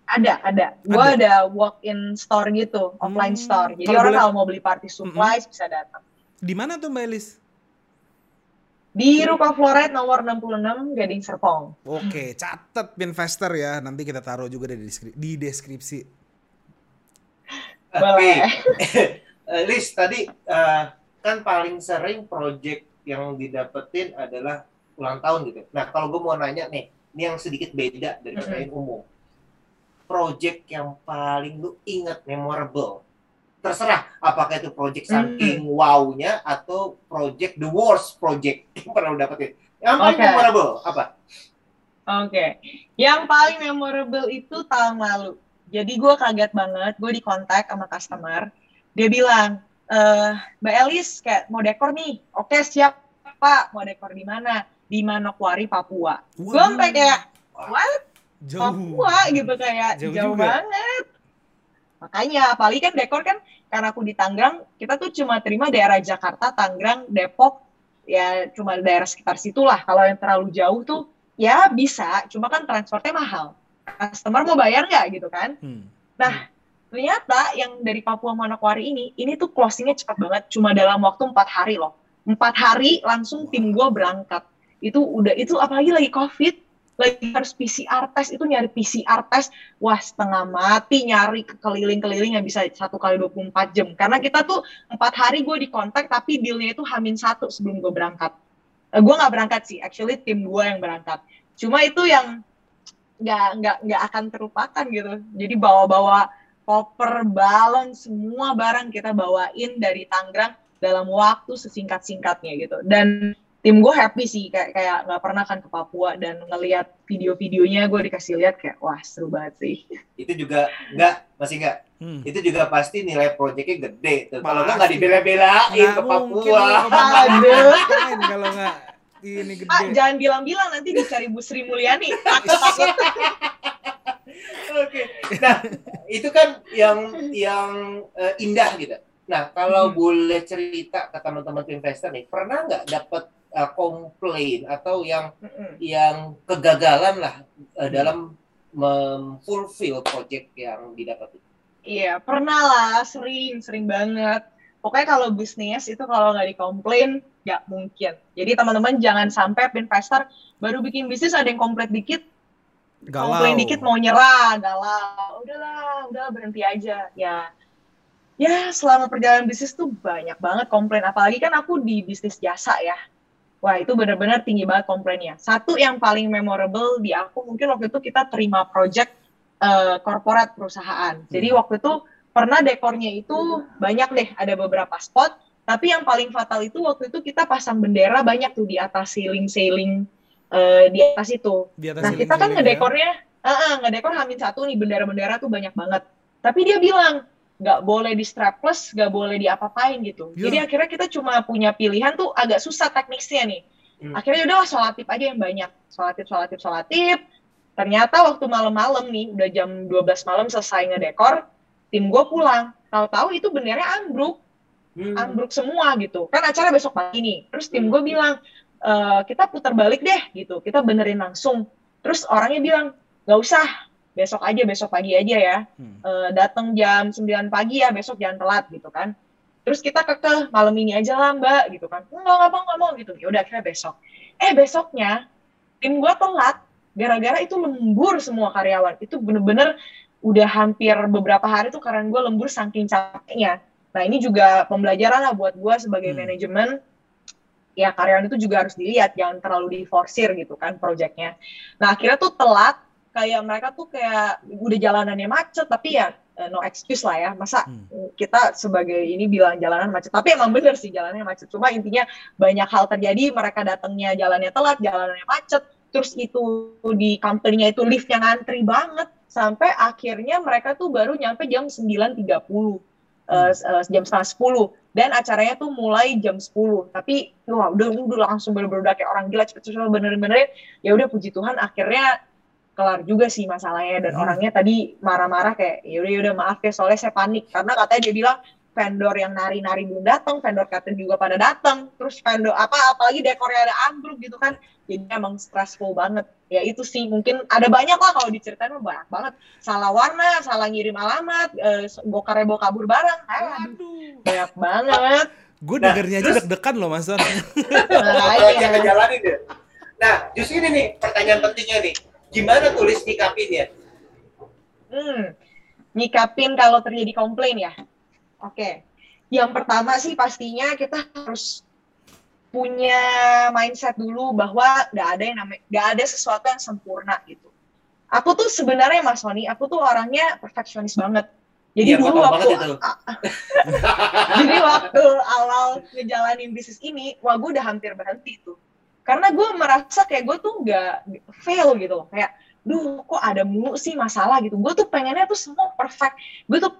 [0.06, 0.66] Ada, ada.
[0.86, 3.72] Gue ada walk-in store gitu, offline hmm, store.
[3.74, 4.22] Jadi kalau orang boleh...
[4.22, 5.52] kalau mau beli party supplies mm -hmm.
[5.54, 6.02] bisa datang.
[6.38, 7.26] Di mana tuh Mbak Elis?
[8.96, 11.76] Di Rupa Floret nomor 66 Gading Serpong.
[11.84, 13.76] Oke, catat investor ya.
[13.84, 15.16] Nanti kita taruh juga di, deskripsi.
[15.20, 16.00] Di deskripsi.
[17.92, 18.32] Oke.
[19.46, 20.90] Eh, Lis, tadi uh,
[21.22, 24.66] kan paling sering project yang didapetin adalah
[24.98, 25.62] ulang tahun gitu.
[25.70, 28.74] Nah, kalau gue mau nanya nih, ini yang sedikit beda dari mm -hmm.
[28.74, 29.06] umum
[30.06, 33.05] project yang paling lu ingat memorable?
[33.64, 35.76] Terserah apakah itu project saking mm -hmm.
[35.76, 39.52] wow-nya atau project the worst project yang pernah lu dapetin.
[39.82, 40.26] Yang paling okay.
[40.30, 41.04] memorable apa?
[42.06, 42.50] Oke, okay.
[42.94, 45.34] yang paling memorable itu tahun lalu.
[45.74, 48.46] Jadi gue kaget banget, gue di kontak sama customer,
[48.94, 49.58] dia bilang,
[49.90, 49.98] e,
[50.62, 52.94] Mbak Elis kayak mau dekor nih, oke okay, siap
[53.42, 54.62] Pak, mau dekor di mana?
[54.86, 56.22] Di Manokwari, Papua.
[56.38, 56.46] Wow.
[56.46, 57.20] Gue sampai kayak,
[57.58, 58.06] what?
[58.46, 58.62] jauh.
[58.62, 61.04] Papua gitu kayak jauh, jauh banget.
[61.96, 66.54] Makanya apalagi kan dekor kan karena aku di Tangerang, kita tuh cuma terima daerah Jakarta,
[66.54, 67.64] Tangerang, Depok,
[68.06, 69.82] ya cuma daerah sekitar situlah.
[69.82, 71.02] Kalau yang terlalu jauh tuh
[71.34, 73.46] ya bisa, cuma kan transportnya mahal.
[73.86, 75.58] Customer mau bayar nggak gitu kan?
[75.58, 75.86] Hmm.
[76.18, 76.48] Nah,
[76.90, 81.48] ternyata yang dari Papua Manokwari ini, ini tuh closingnya cepat banget, cuma dalam waktu empat
[81.50, 81.94] hari loh.
[82.26, 84.42] Empat hari langsung tim gue berangkat.
[84.82, 86.54] Itu udah itu apalagi lagi COVID,
[86.96, 92.64] lagi harus PCR test itu nyari PCR test wah setengah mati nyari keliling-keliling yang bisa
[92.72, 93.92] satu kali 24 jam.
[93.92, 97.92] Karena kita tuh empat hari gue di kontak tapi dealnya itu hamin satu sebelum gue
[97.92, 98.32] berangkat.
[98.90, 101.20] Uh, eh, gue nggak berangkat sih actually tim gue yang berangkat.
[101.56, 102.40] Cuma itu yang
[103.16, 105.12] nggak nggak nggak akan terlupakan gitu.
[105.36, 106.32] Jadi bawa-bawa
[106.64, 112.80] koper balon semua barang kita bawain dari Tangerang dalam waktu sesingkat-singkatnya gitu.
[112.84, 117.90] Dan tim gue happy sih kayak kayak nggak pernah kan ke Papua dan ngelihat video-videonya
[117.90, 119.76] gue dikasih lihat kayak wah seru banget sih.
[120.14, 121.14] Itu juga nggak?
[121.40, 121.78] Masih nggak?
[121.96, 122.20] Hmm.
[122.28, 124.40] itu juga pasti nilai proyeknya gede tuh.
[124.44, 126.64] Kalau nggak dibela-belain ke Papua.
[127.24, 127.72] aduh.
[128.20, 128.76] Kalau nggak
[129.24, 129.70] ini gede?
[129.72, 132.12] ah, jangan bilang-bilang nanti dicari Bu Sri Mulyani.
[134.76, 135.08] Oke,
[135.40, 135.64] nah
[136.04, 137.70] itu kan yang yang
[138.12, 138.92] uh, indah gitu.
[139.26, 139.94] Nah, kalau hmm.
[139.96, 143.24] boleh cerita ke teman-teman investor nih, pernah nggak dapat
[143.56, 145.80] uh, komplain atau yang mm-hmm.
[145.80, 147.34] yang kegagalan lah
[147.80, 148.36] uh, dalam
[148.76, 151.46] memfulfill project yang didapat itu?
[151.86, 154.44] Iya, pernah lah, sering, sering banget.
[154.84, 158.12] Pokoknya kalau bisnis itu kalau nggak dikomplain, nggak mungkin.
[158.36, 160.28] Jadi teman-teman jangan sampai investor
[160.60, 162.22] baru bikin bisnis ada yang komplit dikit,
[163.06, 163.38] galau.
[163.38, 165.42] komplain dikit mau nyerah, galau.
[165.42, 167.08] Udahlah, udah berhenti aja.
[167.16, 167.50] Ya,
[168.36, 171.06] ya selama perjalanan bisnis tuh banyak banget komplain.
[171.06, 172.98] Apalagi kan aku di bisnis jasa ya
[173.60, 175.34] wah itu benar-benar tinggi banget komplainnya.
[175.40, 179.12] Satu yang paling memorable di aku mungkin waktu itu kita terima project
[179.60, 181.24] uh, corporate perusahaan.
[181.28, 181.56] Jadi hmm.
[181.56, 181.92] waktu itu
[182.32, 185.36] pernah dekornya itu banyak deh, ada beberapa spot.
[185.66, 190.06] Tapi yang paling fatal itu waktu itu kita pasang bendera banyak tuh di atas ceiling-ceiling
[190.54, 191.66] uh, di atas itu.
[191.74, 192.62] Di atas nah kita kan ya?
[192.62, 193.14] ngedekornya, ya?
[193.42, 196.06] uh, uh, ngedekor hamil satu nih bendera-bendera tuh banyak banget.
[196.38, 197.26] Tapi dia bilang
[197.56, 200.36] nggak boleh di strapless, nggak boleh di apa-apain gitu.
[200.36, 200.48] Yeah.
[200.48, 203.62] Jadi akhirnya kita cuma punya pilihan tuh agak susah teknisnya nih.
[203.96, 204.12] Hmm.
[204.12, 205.70] Akhirnya udah sholatip aja yang banyak.
[205.88, 207.18] Sholatip, sholatip, sholatip.
[207.76, 211.44] Ternyata waktu malam-malam nih, udah jam 12 malam selesai ngedekor,
[211.88, 212.72] tim gue pulang.
[212.92, 214.40] Tahu-tahu itu benderanya ambruk.
[214.96, 215.16] Hmm.
[215.16, 216.28] Ambruk semua gitu.
[216.32, 217.38] Kan acara besok pagi nih.
[217.52, 218.40] Terus tim gue bilang,
[218.80, 218.92] e,
[219.28, 220.64] kita putar balik deh gitu.
[220.64, 221.68] Kita benerin langsung.
[222.00, 222.86] Terus orangnya bilang,
[223.28, 223.64] nggak usah,
[224.16, 225.58] besok aja besok pagi aja ya.
[225.76, 226.00] Hmm.
[226.00, 229.12] e, datang jam 9 pagi ya besok jangan telat gitu kan.
[229.68, 232.08] Terus kita kekeh malam ini aja lah mbak gitu kan.
[232.08, 233.12] Nggak nggak mau nggak mau gitu.
[233.20, 234.00] Ya udah akhirnya besok.
[234.40, 235.28] Eh besoknya
[235.84, 236.56] tim gue telat
[236.96, 238.96] gara-gara itu lembur semua karyawan.
[239.04, 239.76] Itu bener-bener
[240.24, 243.60] udah hampir beberapa hari tuh karena gue lembur saking capeknya.
[243.92, 246.18] Nah ini juga pembelajaran lah buat gue sebagai hmm.
[246.24, 246.68] manajemen.
[247.76, 251.36] Ya karyawan itu juga harus dilihat jangan terlalu diforsir gitu kan proyeknya
[251.76, 252.80] nah akhirnya tuh telat
[253.16, 257.64] kayak mereka tuh kayak udah jalanannya macet tapi ya uh, no excuse lah ya masa
[257.64, 258.12] hmm.
[258.12, 262.04] kita sebagai ini bilang jalanan macet tapi emang bener sih jalannya macet cuma intinya
[262.36, 268.20] banyak hal terjadi mereka datangnya jalannya telat jalanannya macet terus itu di company-nya itu liftnya
[268.20, 272.84] ngantri banget sampai akhirnya mereka tuh baru nyampe jam 9.30 hmm.
[273.26, 278.18] Uh, uh, jam setengah sepuluh dan acaranya tuh mulai jam 10 tapi wah udah udah
[278.30, 280.46] langsung bener-bener kayak orang gila cepet-cepet bener-bener
[280.86, 282.22] ya udah puji Tuhan akhirnya
[282.76, 284.22] kelar juga sih masalahnya dan hmm.
[284.22, 288.38] orangnya tadi marah-marah kayak yaudah yaudah maaf ya soalnya saya panik karena katanya dia bilang
[288.76, 293.72] vendor yang nari-nari belum datang, vendor catering juga pada datang, terus vendor apa apalagi dekornya
[293.72, 294.60] ada ambruk gitu kan.
[294.84, 296.28] Jadi emang stressful banget.
[296.52, 299.32] Ya itu sih mungkin ada banyak lah kalau diceritain mah banyak banget.
[299.64, 303.20] Salah warna, salah ngirim alamat, eh, bokar bawa kabur barang.
[303.26, 305.26] Aduh, banyak banget.
[305.64, 307.16] Gue nah, dengernya aja deg-degan loh Mas Don.
[307.16, 307.24] nah,
[309.24, 309.38] deh.
[309.96, 311.94] Nah, justru ini nih pertanyaan pentingnya nih.
[312.30, 313.66] Gimana tulis nyikapin ya?
[314.90, 315.34] Hmm,
[315.94, 317.72] nyikapin kalau terjadi komplain ya.
[318.42, 318.82] Oke.
[319.26, 321.66] Yang pertama sih pastinya kita harus
[322.54, 323.02] punya
[323.52, 324.64] mindset dulu bahwa
[324.94, 327.50] nggak ada yang namanya nggak ada sesuatu yang sempurna gitu.
[328.06, 331.26] Aku tuh sebenarnya Mas Sony, aku tuh orangnya perfeksionis banget.
[331.76, 332.48] Jadi ya, dulu waktu
[334.40, 335.04] jadi waktu
[335.36, 338.56] awal ngejalanin bisnis ini, wah gue udah hampir berhenti tuh.
[339.06, 340.94] Karena gue merasa kayak gue tuh nggak
[341.46, 342.34] fail gitu Kayak,
[342.66, 344.58] duh kok ada mulu sih masalah gitu.
[344.58, 346.18] Gue tuh pengennya tuh semua perfect.
[346.50, 346.74] Gue tuh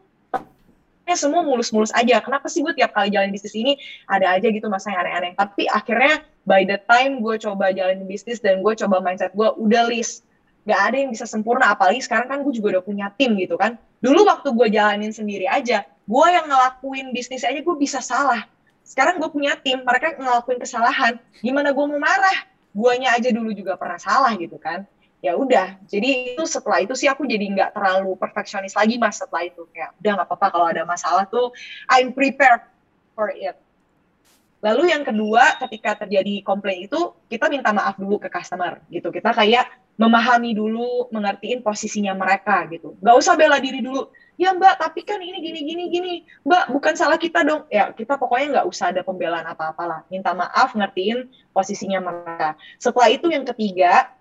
[1.14, 2.18] semua mulus-mulus aja.
[2.18, 3.78] Kenapa sih gue tiap kali jalan bisnis ini
[4.10, 5.38] ada aja gitu masa yang aneh-aneh.
[5.38, 9.86] Tapi akhirnya by the time gue coba jalan bisnis dan gue coba mindset gue udah
[9.86, 10.26] list
[10.66, 13.78] nggak ada yang bisa sempurna apalagi sekarang kan gue juga udah punya tim gitu kan
[14.02, 18.46] dulu waktu gue jalanin sendiri aja gue yang ngelakuin bisnis aja gue bisa salah
[18.86, 23.74] sekarang gue punya tim mereka ngelakuin kesalahan gimana gue mau marah guanya aja dulu juga
[23.74, 24.86] pernah salah gitu kan
[25.18, 29.42] ya udah jadi itu setelah itu sih aku jadi nggak terlalu perfeksionis lagi mas setelah
[29.42, 31.50] itu kayak udah nggak apa-apa kalau ada masalah tuh
[31.90, 32.62] I'm prepared
[33.18, 33.58] for it
[34.64, 39.12] Lalu yang kedua, ketika terjadi komplain itu, kita minta maaf dulu ke customer gitu.
[39.12, 42.96] Kita kayak memahami dulu, mengertiin posisinya mereka gitu.
[42.98, 44.08] Gak usah bela diri dulu.
[44.36, 46.14] Ya mbak, tapi kan ini gini gini gini.
[46.44, 47.64] Mbak, bukan salah kita dong.
[47.72, 50.00] Ya kita pokoknya nggak usah ada pembelaan apa-apa lah.
[50.12, 52.52] Minta maaf, ngertiin posisinya mereka.
[52.76, 54.12] Setelah itu yang ketiga,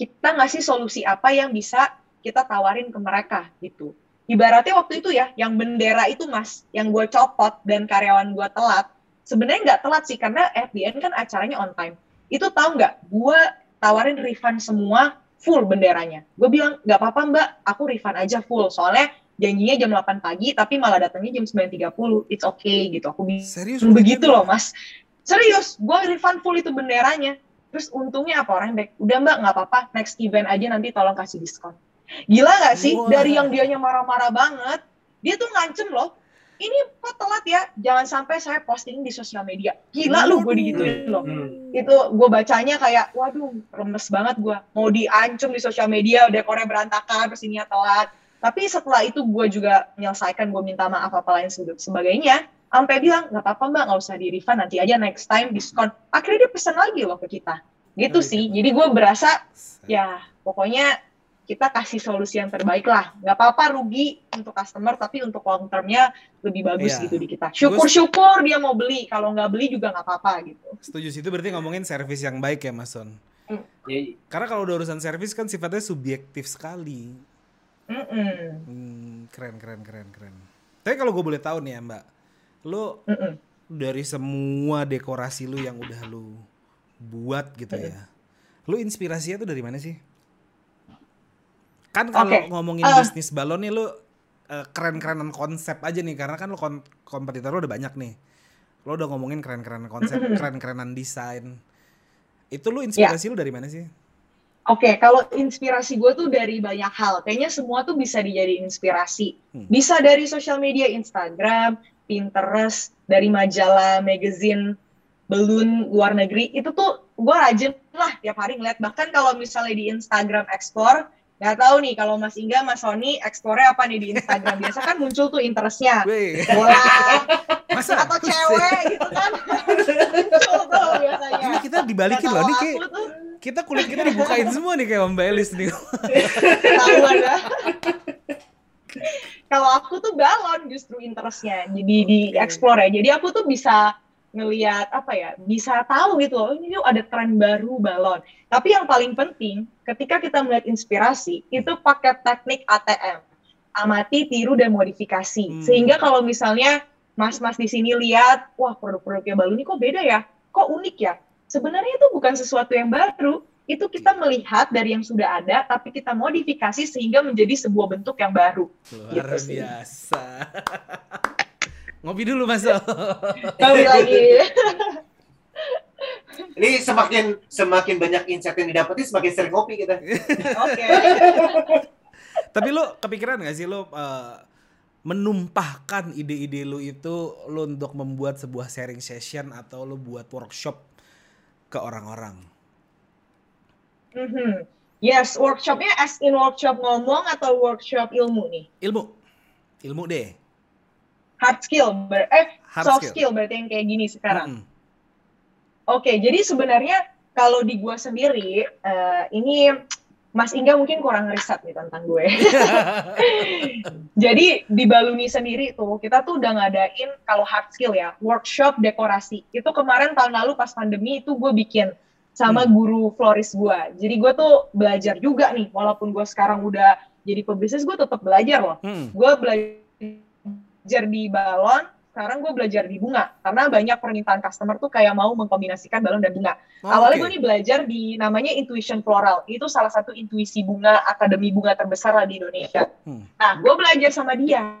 [0.00, 1.92] kita ngasih solusi apa yang bisa
[2.24, 3.92] kita tawarin ke mereka gitu.
[4.24, 8.88] Ibaratnya waktu itu ya, yang bendera itu mas, yang gue copot dan karyawan gue telat,
[9.26, 11.94] sebenarnya nggak telat sih karena FBN kan acaranya on time
[12.28, 13.40] itu tahu nggak gue
[13.78, 19.10] tawarin refund semua full benderanya gue bilang nggak apa-apa mbak aku refund aja full soalnya
[19.40, 23.06] janjinya jam 8 pagi tapi malah datangnya jam 9.30 it's okay gitu.
[23.10, 23.80] Aku serius?
[23.82, 24.76] Begitu loh mas.
[25.22, 27.38] Serius gue refund full itu benderanya.
[27.72, 29.80] Terus untungnya apa orang baik udah mbak nggak apa-apa.
[29.96, 31.72] Next event aja nanti tolong kasih diskon.
[32.28, 32.92] Gila nggak sih?
[32.92, 33.08] Wow.
[33.08, 34.80] dari yang dianya marah-marah banget
[35.22, 36.18] dia tuh ngancem loh.
[36.62, 37.62] Ini kok telat ya?
[37.74, 39.74] Jangan sampai saya posting di sosial media.
[39.90, 41.26] Gila lu gue digituin loh.
[41.26, 41.74] Hmm.
[41.74, 46.68] itu gue bacanya kayak waduh remes banget gue mau diancam di sosial media udah dekornya
[46.68, 48.12] berantakan terus ini ya telat
[48.42, 53.44] tapi setelah itu gue juga menyelesaikan gue minta maaf apa lain sebagainya sampai bilang nggak
[53.46, 57.06] apa-apa mbak nggak usah di refund nanti aja next time diskon akhirnya dia pesan lagi
[57.06, 57.62] loh ke kita
[57.94, 59.46] gitu oh, sih jadi gue berasa
[59.86, 60.98] ya pokoknya
[61.42, 63.12] kita kasih solusi yang terbaik lah.
[63.18, 67.02] Nggak apa-apa rugi untuk customer, tapi untuk long termnya lebih bagus yeah.
[67.04, 67.50] gitu di kita.
[67.50, 70.68] Syukur-syukur dia mau beli, kalau nggak beli juga nggak apa-apa gitu.
[70.78, 73.10] Setuju sih, itu berarti ngomongin servis yang baik ya Mas Son.
[73.50, 74.16] Mm.
[74.30, 77.10] Karena kalau udah urusan servis kan sifatnya subjektif sekali.
[77.90, 78.40] Mm -mm.
[78.66, 80.34] Hmm, keren, keren, keren, keren.
[80.82, 82.04] Tapi kalau gue boleh tahu nih ya Mbak,
[82.66, 83.32] lo mm -mm.
[83.66, 86.38] dari semua dekorasi lu yang udah lu
[86.98, 87.90] buat gitu mm -mm.
[87.90, 88.00] ya,
[88.70, 89.94] lu inspirasinya tuh dari mana sih?
[91.92, 92.48] Kan kalau okay.
[92.48, 92.96] ngomongin uh.
[93.04, 93.90] bisnis balon nih lu uh,
[94.72, 98.12] keren-kerenan konsep aja nih karena kan lu kon kompetitor lu udah banyak nih.
[98.88, 101.60] Lu udah ngomongin keren-kerenan konsep, keren-kerenan desain.
[102.50, 103.32] Itu lu inspirasi yeah.
[103.32, 103.86] lu dari mana sih?
[104.62, 107.26] Oke, okay, kalau inspirasi gue tuh dari banyak hal.
[107.26, 109.34] Kayaknya semua tuh bisa dijadi inspirasi.
[109.50, 109.66] Hmm.
[109.66, 114.78] Bisa dari sosial media, Instagram, Pinterest, dari majalah, magazine,
[115.26, 116.54] balloon luar negeri.
[116.54, 118.78] Itu tuh gue rajin lah tiap hari ngeliat.
[118.78, 121.10] Bahkan kalau misalnya di Instagram Explore,
[121.42, 124.62] Gak tahu nih kalau Mas Ingga, Mas Sony eksplornya apa nih di Instagram?
[124.62, 126.06] Biasa kan muncul tuh interestnya.
[126.54, 126.78] Bola,
[127.74, 128.06] Masa?
[128.06, 129.30] atau cewek gitu kan.
[130.14, 131.42] muncul tuh biasanya.
[131.42, 132.76] Ini kita dibalikin loh nih kayak
[133.42, 135.74] kita kulit kita dibukain semua nih kayak Mbak Elis nih.
[136.78, 137.34] Tahu ada.
[139.50, 143.02] kalau aku tuh galon justru interestnya jadi di explore ya.
[143.02, 143.98] Jadi aku tuh bisa
[144.32, 148.24] ngelihat apa ya bisa tahu gitu loh ini ada tren baru balon.
[148.48, 153.20] Tapi yang paling penting ketika kita melihat inspirasi itu pakai teknik ATM
[153.72, 155.48] amati tiru dan modifikasi.
[155.48, 155.64] Hmm.
[155.64, 156.84] sehingga kalau misalnya
[157.16, 160.24] mas-mas di sini lihat wah produk-produknya balon ini kok beda ya?
[160.52, 161.14] Kok unik ya?
[161.48, 163.44] Sebenarnya itu bukan sesuatu yang baru.
[163.68, 168.32] Itu kita melihat dari yang sudah ada tapi kita modifikasi sehingga menjadi sebuah bentuk yang
[168.34, 168.66] baru.
[168.90, 170.20] Luar gitu biasa
[172.02, 172.66] Ngopi dulu Mas.
[173.62, 174.22] Ngopi lagi.
[176.58, 180.02] Ini semakin semakin banyak insight yang didapetin semakin sering ngopi kita.
[180.66, 180.86] Oke.
[182.52, 184.36] Tapi lo kepikiran gak sih lo uh,
[185.06, 190.82] menumpahkan ide-ide lu itu lu untuk membuat sebuah sharing session atau lu buat workshop
[191.70, 192.36] ke orang-orang?
[194.12, 194.52] Mm -hmm.
[195.02, 198.64] Yes, workshopnya as in workshop ngomong atau workshop ilmu nih?
[198.86, 199.02] Ilmu,
[199.82, 200.30] ilmu deh.
[201.42, 203.10] Hard skill, ber eh Hard soft skill.
[203.10, 204.48] skill berarti yang kayak gini sekarang.
[204.48, 204.70] Mm -hmm.
[205.90, 209.74] Oke, okay, jadi sebenarnya kalau di gua sendiri uh, ini
[210.32, 212.24] Mas Ingga mungkin kurang riset nih tentang gue.
[214.24, 219.44] Jadi di Baluni sendiri tuh kita tuh udah ngadain kalau hard skill ya workshop dekorasi.
[219.52, 221.92] Itu kemarin tahun lalu pas pandemi itu gue bikin
[222.32, 222.72] sama hmm.
[222.72, 223.78] guru floris gue.
[224.00, 226.96] Jadi gue tuh belajar juga nih walaupun gue sekarang udah
[227.28, 228.80] jadi pebisnis gue tetap belajar loh.
[228.80, 229.12] Hmm.
[229.12, 229.84] Gue belajar
[230.84, 236.04] di balon sekarang gue belajar di bunga karena banyak permintaan customer tuh kayak mau mengkombinasikan
[236.04, 236.60] balon dan bunga.
[236.84, 237.22] Oh, Awalnya okay.
[237.24, 239.48] gue nih belajar di namanya Intuition Floral.
[239.48, 242.84] Itu salah satu intuisi bunga akademi bunga terbesar lah di Indonesia.
[243.08, 243.24] Hmm.
[243.40, 244.76] Nah, gue belajar sama dia.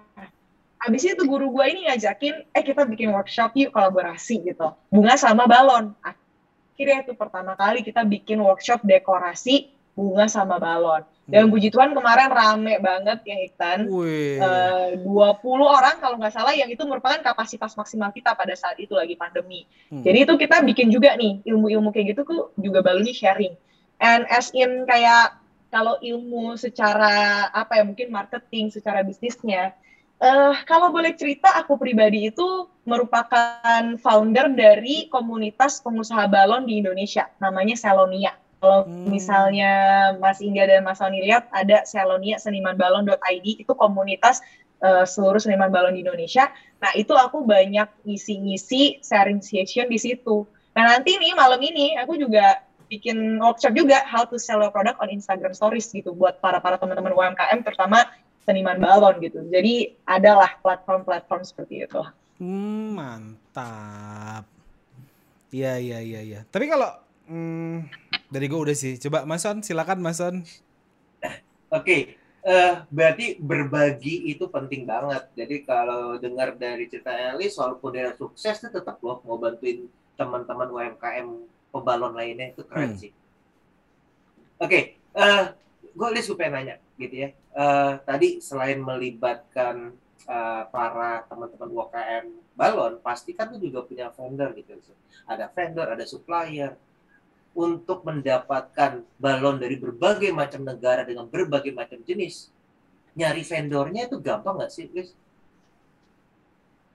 [0.84, 4.76] Habis itu guru gue ini ngajakin, eh kita bikin workshop yuk kolaborasi gitu.
[4.92, 5.96] Bunga sama balon.
[6.04, 11.04] Akhirnya itu pertama kali kita bikin workshop dekorasi bunga sama balon.
[11.28, 11.52] Dan hmm.
[11.54, 13.86] puji Tuhan kemarin rame banget ya Iktan.
[13.86, 18.92] Uh, 20 orang kalau nggak salah yang itu merupakan kapasitas maksimal kita pada saat itu
[18.96, 19.68] lagi pandemi.
[19.92, 20.02] Hmm.
[20.02, 23.54] Jadi itu kita bikin juga nih ilmu-ilmu kayak gitu tuh juga baru nih sharing.
[24.02, 25.38] And as in kayak
[25.70, 29.72] kalau ilmu secara apa ya mungkin marketing secara bisnisnya
[30.22, 32.46] Uh, kalau boleh cerita, aku pribadi itu
[32.86, 38.30] merupakan founder dari komunitas pengusaha balon di Indonesia, namanya Selonia.
[38.62, 39.10] Kalau hmm.
[39.10, 39.72] misalnya
[40.22, 44.38] Mas Inga dan Mas Sony lihat ada Selonia Seniman Balon.id itu komunitas
[44.82, 46.50] uh, seluruh seniman balon di Indonesia.
[46.82, 50.44] Nah itu aku banyak ngisi-ngisi sharing session di situ.
[50.74, 55.00] Nah nanti nih malam ini aku juga bikin workshop juga how to sell your product
[55.00, 58.04] on Instagram Stories gitu buat para para teman-teman UMKM terutama
[58.44, 59.40] seniman balon gitu.
[59.48, 62.02] Jadi adalah platform-platform seperti itu.
[62.42, 64.44] Hmm, mantap.
[65.54, 66.40] Iya iya iya iya.
[66.48, 66.90] Tapi kalau
[67.30, 68.01] hmm,
[68.32, 68.96] dari gue udah sih.
[68.96, 70.34] Coba Mason, silakan Mason.
[70.40, 71.36] Oke,
[71.68, 72.00] okay.
[72.44, 75.28] uh, eh, berarti berbagi itu penting banget.
[75.36, 79.84] Jadi kalau dengar dari cerita Elis, walaupun dia sukses, dia tetap loh mau bantuin
[80.16, 81.28] teman-teman UMKM
[81.72, 83.00] pembalon lainnya itu keren hmm.
[83.00, 83.12] sih.
[84.60, 84.82] Oke, okay.
[85.16, 85.44] uh, eh,
[85.92, 87.28] gue Elis gue pengen nanya gitu ya.
[87.52, 89.92] Uh, tadi selain melibatkan
[90.24, 94.76] uh, para teman-teman UMKM balon, pasti kan tuh juga punya vendor gitu.
[95.24, 96.76] Ada vendor, ada supplier
[97.52, 102.48] untuk mendapatkan balon dari berbagai macam negara dengan berbagai macam jenis,
[103.12, 105.12] nyari vendornya itu gampang nggak sih, Liz?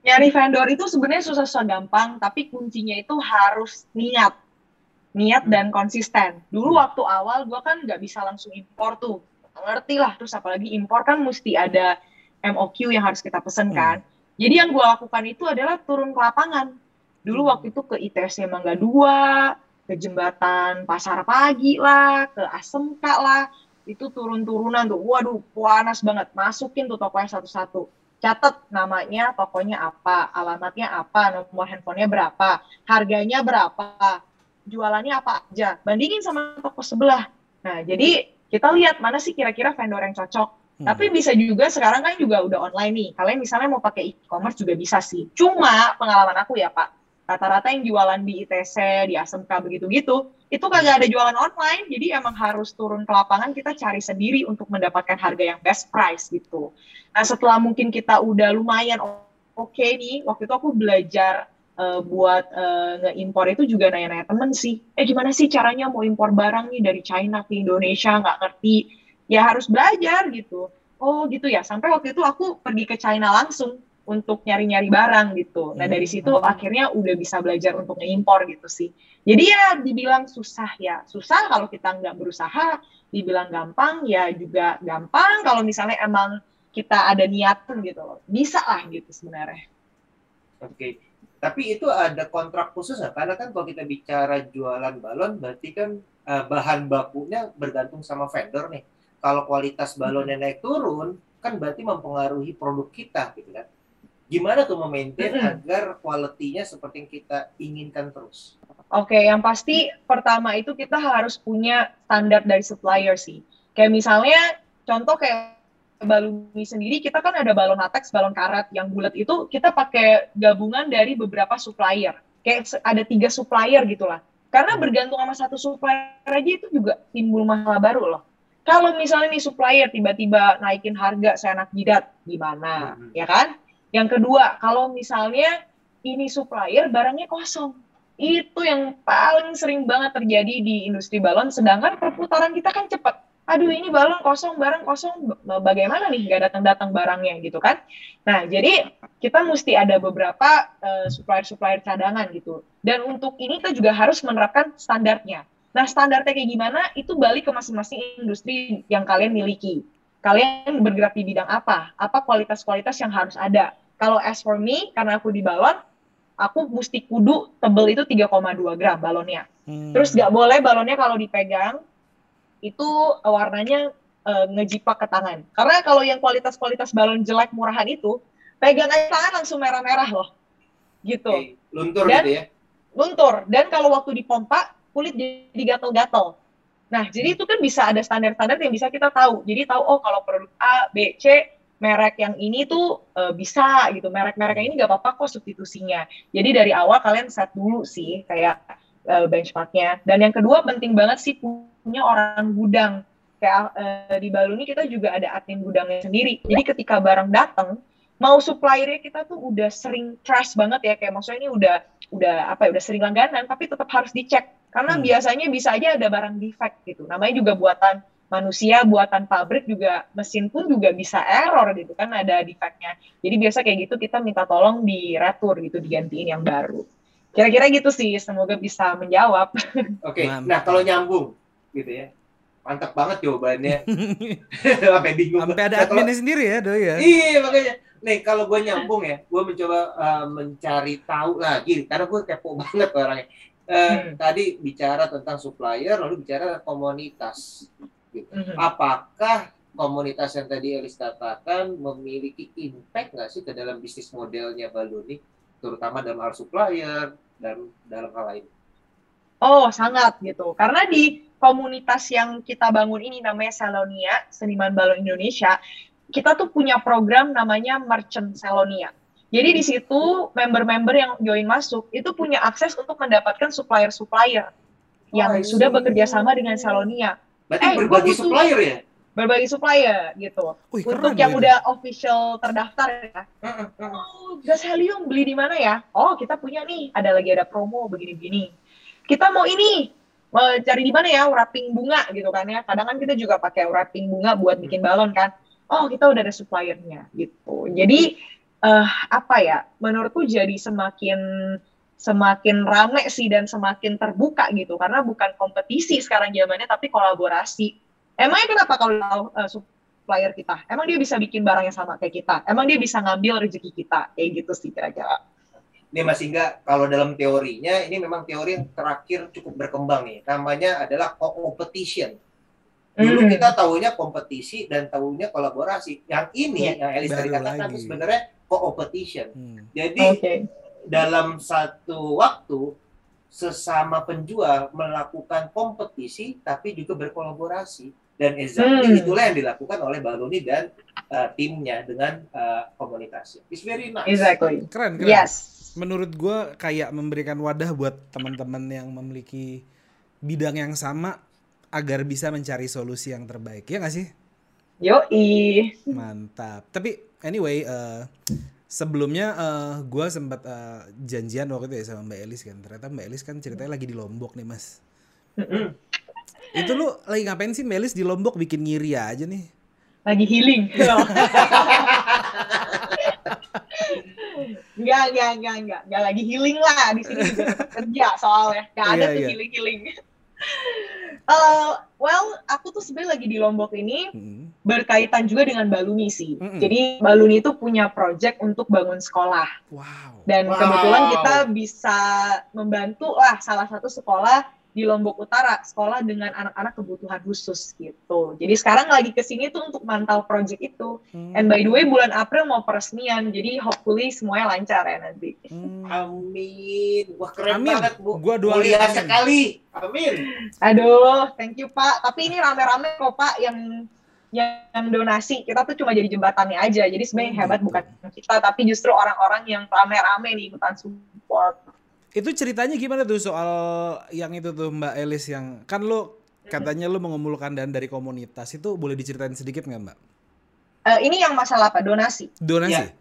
[0.02, 4.34] Nyari vendor itu sebenarnya susah-susah gampang, tapi kuncinya itu harus niat.
[5.14, 6.38] Niat dan konsisten.
[6.54, 6.80] Dulu hmm.
[6.80, 9.18] waktu awal gue kan nggak bisa langsung impor tuh.
[9.58, 11.98] Ngerti lah, terus apalagi impor kan mesti ada
[12.46, 13.98] MOQ yang harus kita pesen kan.
[13.98, 14.08] Hmm.
[14.38, 16.78] Jadi yang gue lakukan itu adalah turun ke lapangan.
[17.26, 17.50] Dulu hmm.
[17.50, 23.48] waktu itu ke ITS Mangga 2, ke jembatan pasar pagi lah, ke ASMK lah,
[23.88, 27.88] itu turun-turunan tuh, waduh panas banget, masukin tuh tokonya satu-satu,
[28.20, 34.20] catat namanya, tokonya apa, alamatnya apa, nomor handphonenya berapa, harganya berapa,
[34.68, 37.32] jualannya apa aja, bandingin sama toko sebelah.
[37.64, 40.48] Nah, jadi kita lihat mana sih kira-kira vendor yang cocok.
[40.78, 40.86] Hmm.
[40.86, 43.08] Tapi bisa juga sekarang kan juga udah online nih.
[43.16, 45.26] Kalian misalnya mau pakai e-commerce juga bisa sih.
[45.34, 46.97] Cuma pengalaman aku ya Pak,
[47.28, 48.76] rata-rata yang jualan di ITC,
[49.12, 53.76] di ASMK begitu-gitu, itu kagak ada jualan online, jadi emang harus turun ke lapangan kita
[53.76, 56.72] cari sendiri untuk mendapatkan harga yang best price gitu.
[57.12, 59.20] Nah setelah mungkin kita udah lumayan oke
[59.52, 64.80] okay nih, waktu itu aku belajar uh, buat uh, ngeimpor itu juga nanya-nanya temen sih,
[64.96, 68.76] eh gimana sih caranya mau impor barang nih dari China ke Indonesia, nggak ngerti,
[69.28, 70.72] ya harus belajar gitu.
[70.96, 75.76] Oh gitu ya, sampai waktu itu aku pergi ke China langsung, untuk nyari-nyari barang gitu.
[75.76, 76.40] Nah dari situ hmm.
[76.40, 78.88] akhirnya udah bisa belajar untuk ngimpor gitu sih.
[79.28, 82.80] Jadi ya dibilang susah ya susah kalau kita nggak berusaha.
[83.08, 86.40] Dibilang gampang ya juga gampang kalau misalnya emang
[86.72, 88.18] kita ada niatan gitu loh.
[88.24, 89.68] Bisa lah gitu sebenarnya.
[90.64, 90.72] Oke.
[90.72, 90.92] Okay.
[91.38, 93.14] Tapi itu ada kontrak khusus nggak?
[93.14, 98.72] Karena kan kalau kita bicara jualan balon berarti kan uh, bahan bakunya bergantung sama vendor
[98.72, 98.82] nih.
[99.20, 103.68] Kalau kualitas balonnya naik turun kan berarti mempengaruhi produk kita gitu kan
[104.28, 105.52] gimana tuh memaintain mm -hmm.
[105.64, 108.60] agar kualitinya seperti yang kita inginkan terus?
[108.88, 113.44] Oke, okay, yang pasti pertama itu kita harus punya standar dari supplier sih.
[113.72, 114.40] Kayak misalnya
[114.84, 115.60] contoh kayak
[115.98, 120.86] baluni sendiri kita kan ada balon latex, balon karet yang bulat itu kita pakai gabungan
[120.88, 122.16] dari beberapa supplier.
[122.40, 124.22] Kayak ada tiga supplier gitulah.
[124.48, 128.22] Karena bergantung sama satu supplier aja itu juga timbul masalah baru loh
[128.64, 132.96] Kalau misalnya nih supplier tiba-tiba naikin harga saya anak jidat, gimana?
[132.96, 133.12] Hmm.
[133.12, 133.56] Ya kan?
[133.94, 135.64] Yang kedua, kalau misalnya
[136.04, 137.74] ini supplier barangnya kosong.
[138.18, 143.22] Itu yang paling sering banget terjadi di industri balon, sedangkan perputaran kita kan cepat.
[143.48, 145.32] Aduh ini balon kosong, barang kosong,
[145.64, 147.80] bagaimana nih nggak datang-datang barangnya gitu kan?
[148.28, 152.60] Nah jadi kita mesti ada beberapa uh, supplier-supplier cadangan gitu.
[152.84, 157.52] Dan untuk ini kita juga harus menerapkan standarnya Nah, standarnya kayak gimana itu balik ke
[157.52, 159.84] masing-masing industri yang kalian miliki.
[160.18, 161.94] Kalian bergerak di bidang apa?
[161.94, 163.74] Apa kualitas-kualitas yang harus ada?
[163.98, 165.78] Kalau as for me, karena aku di balon,
[166.38, 169.50] aku mesti kudu tebel itu 3,2 gram balonnya.
[169.66, 169.90] Hmm.
[169.94, 171.82] Terus nggak boleh balonnya kalau dipegang
[172.62, 172.88] itu
[173.22, 173.94] warnanya
[174.26, 175.46] e, ngejipak ke tangan.
[175.54, 178.18] Karena kalau yang kualitas-kualitas balon jelek murahan itu,
[178.58, 180.28] pegang aja tangan langsung merah-merah loh.
[181.02, 181.30] Gitu.
[181.30, 182.42] Oke, luntur Dan, gitu ya?
[182.94, 183.34] Luntur.
[183.46, 186.34] Dan kalau waktu dipompa, kulit jadi gatel-gatel.
[186.88, 189.44] Nah, jadi itu kan bisa ada standar-standar yang bisa kita tahu.
[189.44, 194.10] Jadi tahu oh kalau produk A, B, C merek yang ini tuh uh, bisa gitu.
[194.10, 196.08] Merek-merek yang ini nggak apa-apa kok substitusinya.
[196.34, 198.58] Jadi dari awal kalian set dulu sih kayak
[199.06, 200.02] uh, benchmarknya.
[200.02, 202.92] Dan yang kedua penting banget sih punya orang gudang.
[203.38, 206.42] Kayak uh, di Baluni kita juga ada admin gudangnya sendiri.
[206.42, 207.78] Jadi ketika barang datang,
[208.18, 211.76] mau suppliernya kita tuh udah sering trust banget ya kayak maksudnya ini udah
[212.10, 215.04] udah apa ya udah sering langganan tapi tetap harus dicek karena hmm.
[215.04, 217.08] biasanya bisa aja ada barang defect gitu.
[217.08, 222.44] Namanya juga buatan manusia, buatan pabrik juga mesin pun juga bisa error gitu kan ada
[222.44, 223.00] defectnya.
[223.24, 226.84] Jadi biasa kayak gitu kita minta tolong diretur gitu digantiin yang baru.
[227.32, 229.52] Kira-kira gitu sih, semoga bisa menjawab.
[230.08, 230.26] Oke, okay.
[230.44, 231.32] nah kalau nyambung
[231.72, 232.06] gitu ya.
[232.64, 233.88] Mantap banget jawabannya.
[234.84, 235.48] Sampai bingung.
[235.48, 236.96] Sampai ada nah, adminnya kalau, sendiri ya, Doi ya.
[237.00, 237.74] Iya, makanya.
[237.98, 242.90] Nih, kalau gue nyambung ya, gue mencoba uh, mencari tahu lagi karena gue kepo banget
[242.94, 243.26] orangnya
[243.68, 244.16] eh, hmm.
[244.16, 247.68] tadi bicara tentang supplier lalu bicara komunitas
[248.10, 248.32] gitu.
[248.32, 248.56] hmm.
[248.56, 255.20] apakah komunitas yang tadi Elis katakan memiliki impact nggak sih ke dalam bisnis modelnya Baluni
[255.60, 258.44] terutama dalam hal supplier dan dalam hal lain
[259.44, 265.60] oh sangat gitu karena di komunitas yang kita bangun ini namanya Salonia Seniman Balon Indonesia
[266.10, 268.90] kita tuh punya program namanya Merchant Salonia
[269.28, 274.56] jadi di situ member-member yang join masuk itu punya akses untuk mendapatkan supplier-supplier
[275.12, 277.20] yang oh, sudah bekerja sama dengan Salonia.
[277.48, 278.76] Berarti eh, berbagi supplier ya?
[279.12, 280.56] Berbagi supplier gitu.
[280.72, 281.38] Wih, untuk yang ya.
[281.40, 283.22] udah official terdaftar ya.
[283.84, 285.84] Oh, gas helium beli di mana ya?
[285.92, 288.52] Oh, kita punya nih, ada lagi ada promo begini-begini.
[289.08, 289.92] Kita mau ini,
[290.32, 291.28] mau cari di mana ya?
[291.28, 292.64] Wrapping bunga gitu kan ya.
[292.64, 295.36] Kadang kan kita juga pakai wrapping bunga buat bikin balon kan.
[295.68, 297.68] Oh, kita udah ada suppliernya gitu.
[297.68, 298.16] Jadi
[298.62, 301.20] uh, apa ya menurutku jadi semakin
[301.98, 304.78] semakin rame sih dan semakin terbuka gitu.
[304.78, 307.74] Karena bukan kompetisi sekarang zamannya tapi kolaborasi.
[308.18, 310.66] Emangnya kenapa kalau uh, supplier kita?
[310.70, 312.36] Emang dia bisa bikin barang yang sama kayak kita?
[312.46, 314.14] Emang dia bisa ngambil rezeki kita?
[314.14, 315.26] Kayak gitu sih kira-kira.
[315.88, 320.18] Ini masih enggak kalau dalam teorinya ini memang teori yang terakhir cukup berkembang nih.
[320.26, 322.14] Namanya adalah competition.
[322.98, 323.30] Dulu hmm.
[323.30, 326.10] kita tahunya kompetisi dan tahunya kolaborasi.
[326.10, 326.76] Yang ini yeah.
[326.82, 329.28] yang Elis tadi katakan sebenarnya competition.
[329.36, 329.68] Hmm.
[329.76, 330.38] Jadi okay.
[330.88, 332.74] dalam satu waktu
[333.28, 339.00] sesama penjual melakukan kompetisi tapi juga berkolaborasi dan exactly hmm.
[339.04, 340.74] itulah yang dilakukan oleh Baluni dan
[341.12, 343.38] uh, timnya dengan uh, komunitas.
[343.46, 344.10] It's very nice.
[344.10, 344.66] Exactly.
[344.66, 345.06] Keren, keren.
[345.06, 345.54] Yes.
[345.78, 349.62] Menurut gue kayak memberikan wadah buat teman-teman yang memiliki
[350.18, 351.22] bidang yang sama
[351.70, 353.70] agar bisa mencari solusi yang terbaik.
[353.70, 354.10] Ya nggak sih?
[354.78, 355.74] Yoi.
[355.90, 356.70] Mantap.
[356.70, 358.06] Tapi anyway, uh,
[358.70, 362.56] sebelumnya uh, eh, gue sempat uh, janjian waktu itu ya sama Mbak Elis kan.
[362.62, 364.78] Ternyata Mbak Elis kan ceritanya lagi di Lombok nih mas.
[366.60, 369.44] itu lu lagi ngapain sih Mbak Elis di Lombok bikin ngiri aja nih?
[370.06, 370.62] Lagi healing.
[374.78, 378.64] Enggak, enggak, enggak, enggak, enggak lagi healing lah di sini juga kerja soalnya.
[378.72, 379.30] Enggak ada yeah, tuh yeah.
[379.34, 379.78] healing healing.
[381.28, 384.64] Uh, well, aku tuh sebenarnya lagi di Lombok ini hmm.
[384.64, 386.40] berkaitan juga dengan Baluni sih.
[386.40, 386.56] Hmm.
[386.56, 389.48] Jadi Baluni itu punya project untuk bangun sekolah.
[389.68, 390.24] Wow.
[390.24, 390.56] Dan wow.
[390.56, 391.98] kebetulan kita bisa
[392.56, 398.36] membantu lah salah satu sekolah di Lombok Utara sekolah dengan anak-anak kebutuhan khusus gitu.
[398.36, 401.00] Jadi sekarang lagi ke sini tuh untuk mantau project itu.
[401.10, 401.34] Hmm.
[401.34, 403.32] And by the way bulan April mau peresmian.
[403.32, 405.34] Jadi hopefully semuanya lancar ya nanti.
[405.48, 405.88] Hmm.
[405.88, 407.16] Amin.
[407.16, 407.74] Wah keren Amin.
[407.74, 408.20] banget Bu.
[408.20, 409.64] Gua dua Mulia sekali.
[409.72, 410.14] Amin.
[410.60, 412.04] Aduh, thank you Pak.
[412.04, 413.88] Tapi ini rame-rame kok Pak yang
[414.28, 417.40] yang donasi kita tuh cuma jadi jembatannya aja jadi sebenarnya hmm.
[417.40, 421.56] hebat bukan kita tapi justru orang-orang yang rame-rame nih ikutan support
[422.16, 423.50] itu ceritanya gimana tuh soal
[424.14, 428.74] yang itu tuh Mbak Elis yang kan lo katanya lu mengumpulkan dana dari komunitas itu
[428.74, 429.98] boleh diceritain sedikit nggak mbak?
[430.88, 431.84] Uh, ini yang masalah apa?
[431.84, 432.32] Donasi.
[432.40, 432.88] Donasi.
[432.88, 432.96] Ya.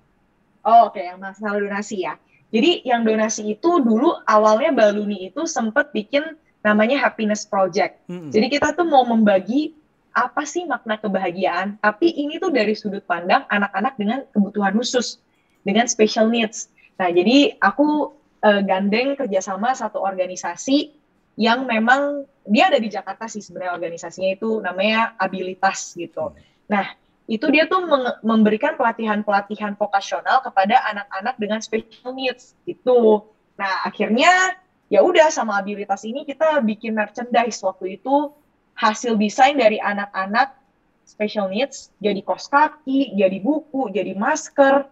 [0.68, 1.04] Oh, Oke, okay.
[1.08, 2.20] yang masalah donasi ya.
[2.52, 8.04] Jadi yang donasi itu dulu awalnya Baluni itu sempat bikin namanya Happiness Project.
[8.12, 8.32] Mm -hmm.
[8.36, 9.72] Jadi kita tuh mau membagi
[10.12, 15.22] apa sih makna kebahagiaan, tapi ini tuh dari sudut pandang anak-anak dengan kebutuhan khusus,
[15.62, 16.74] dengan special needs.
[16.98, 20.96] Nah, jadi aku uh, gandeng kerjasama satu organisasi
[21.36, 26.34] yang memang dia ada di Jakarta sih sebenarnya organisasinya itu namanya Abilitas gitu.
[26.72, 26.96] Nah,
[27.28, 27.84] itu dia tuh
[28.24, 33.22] memberikan pelatihan-pelatihan vokasional kepada anak-anak dengan special needs itu.
[33.60, 34.56] Nah, akhirnya
[34.88, 38.32] ya udah sama abilitas ini kita bikin merchandise waktu itu
[38.80, 40.56] hasil desain dari anak-anak
[41.04, 44.88] special needs jadi kos kaki, jadi buku, jadi masker,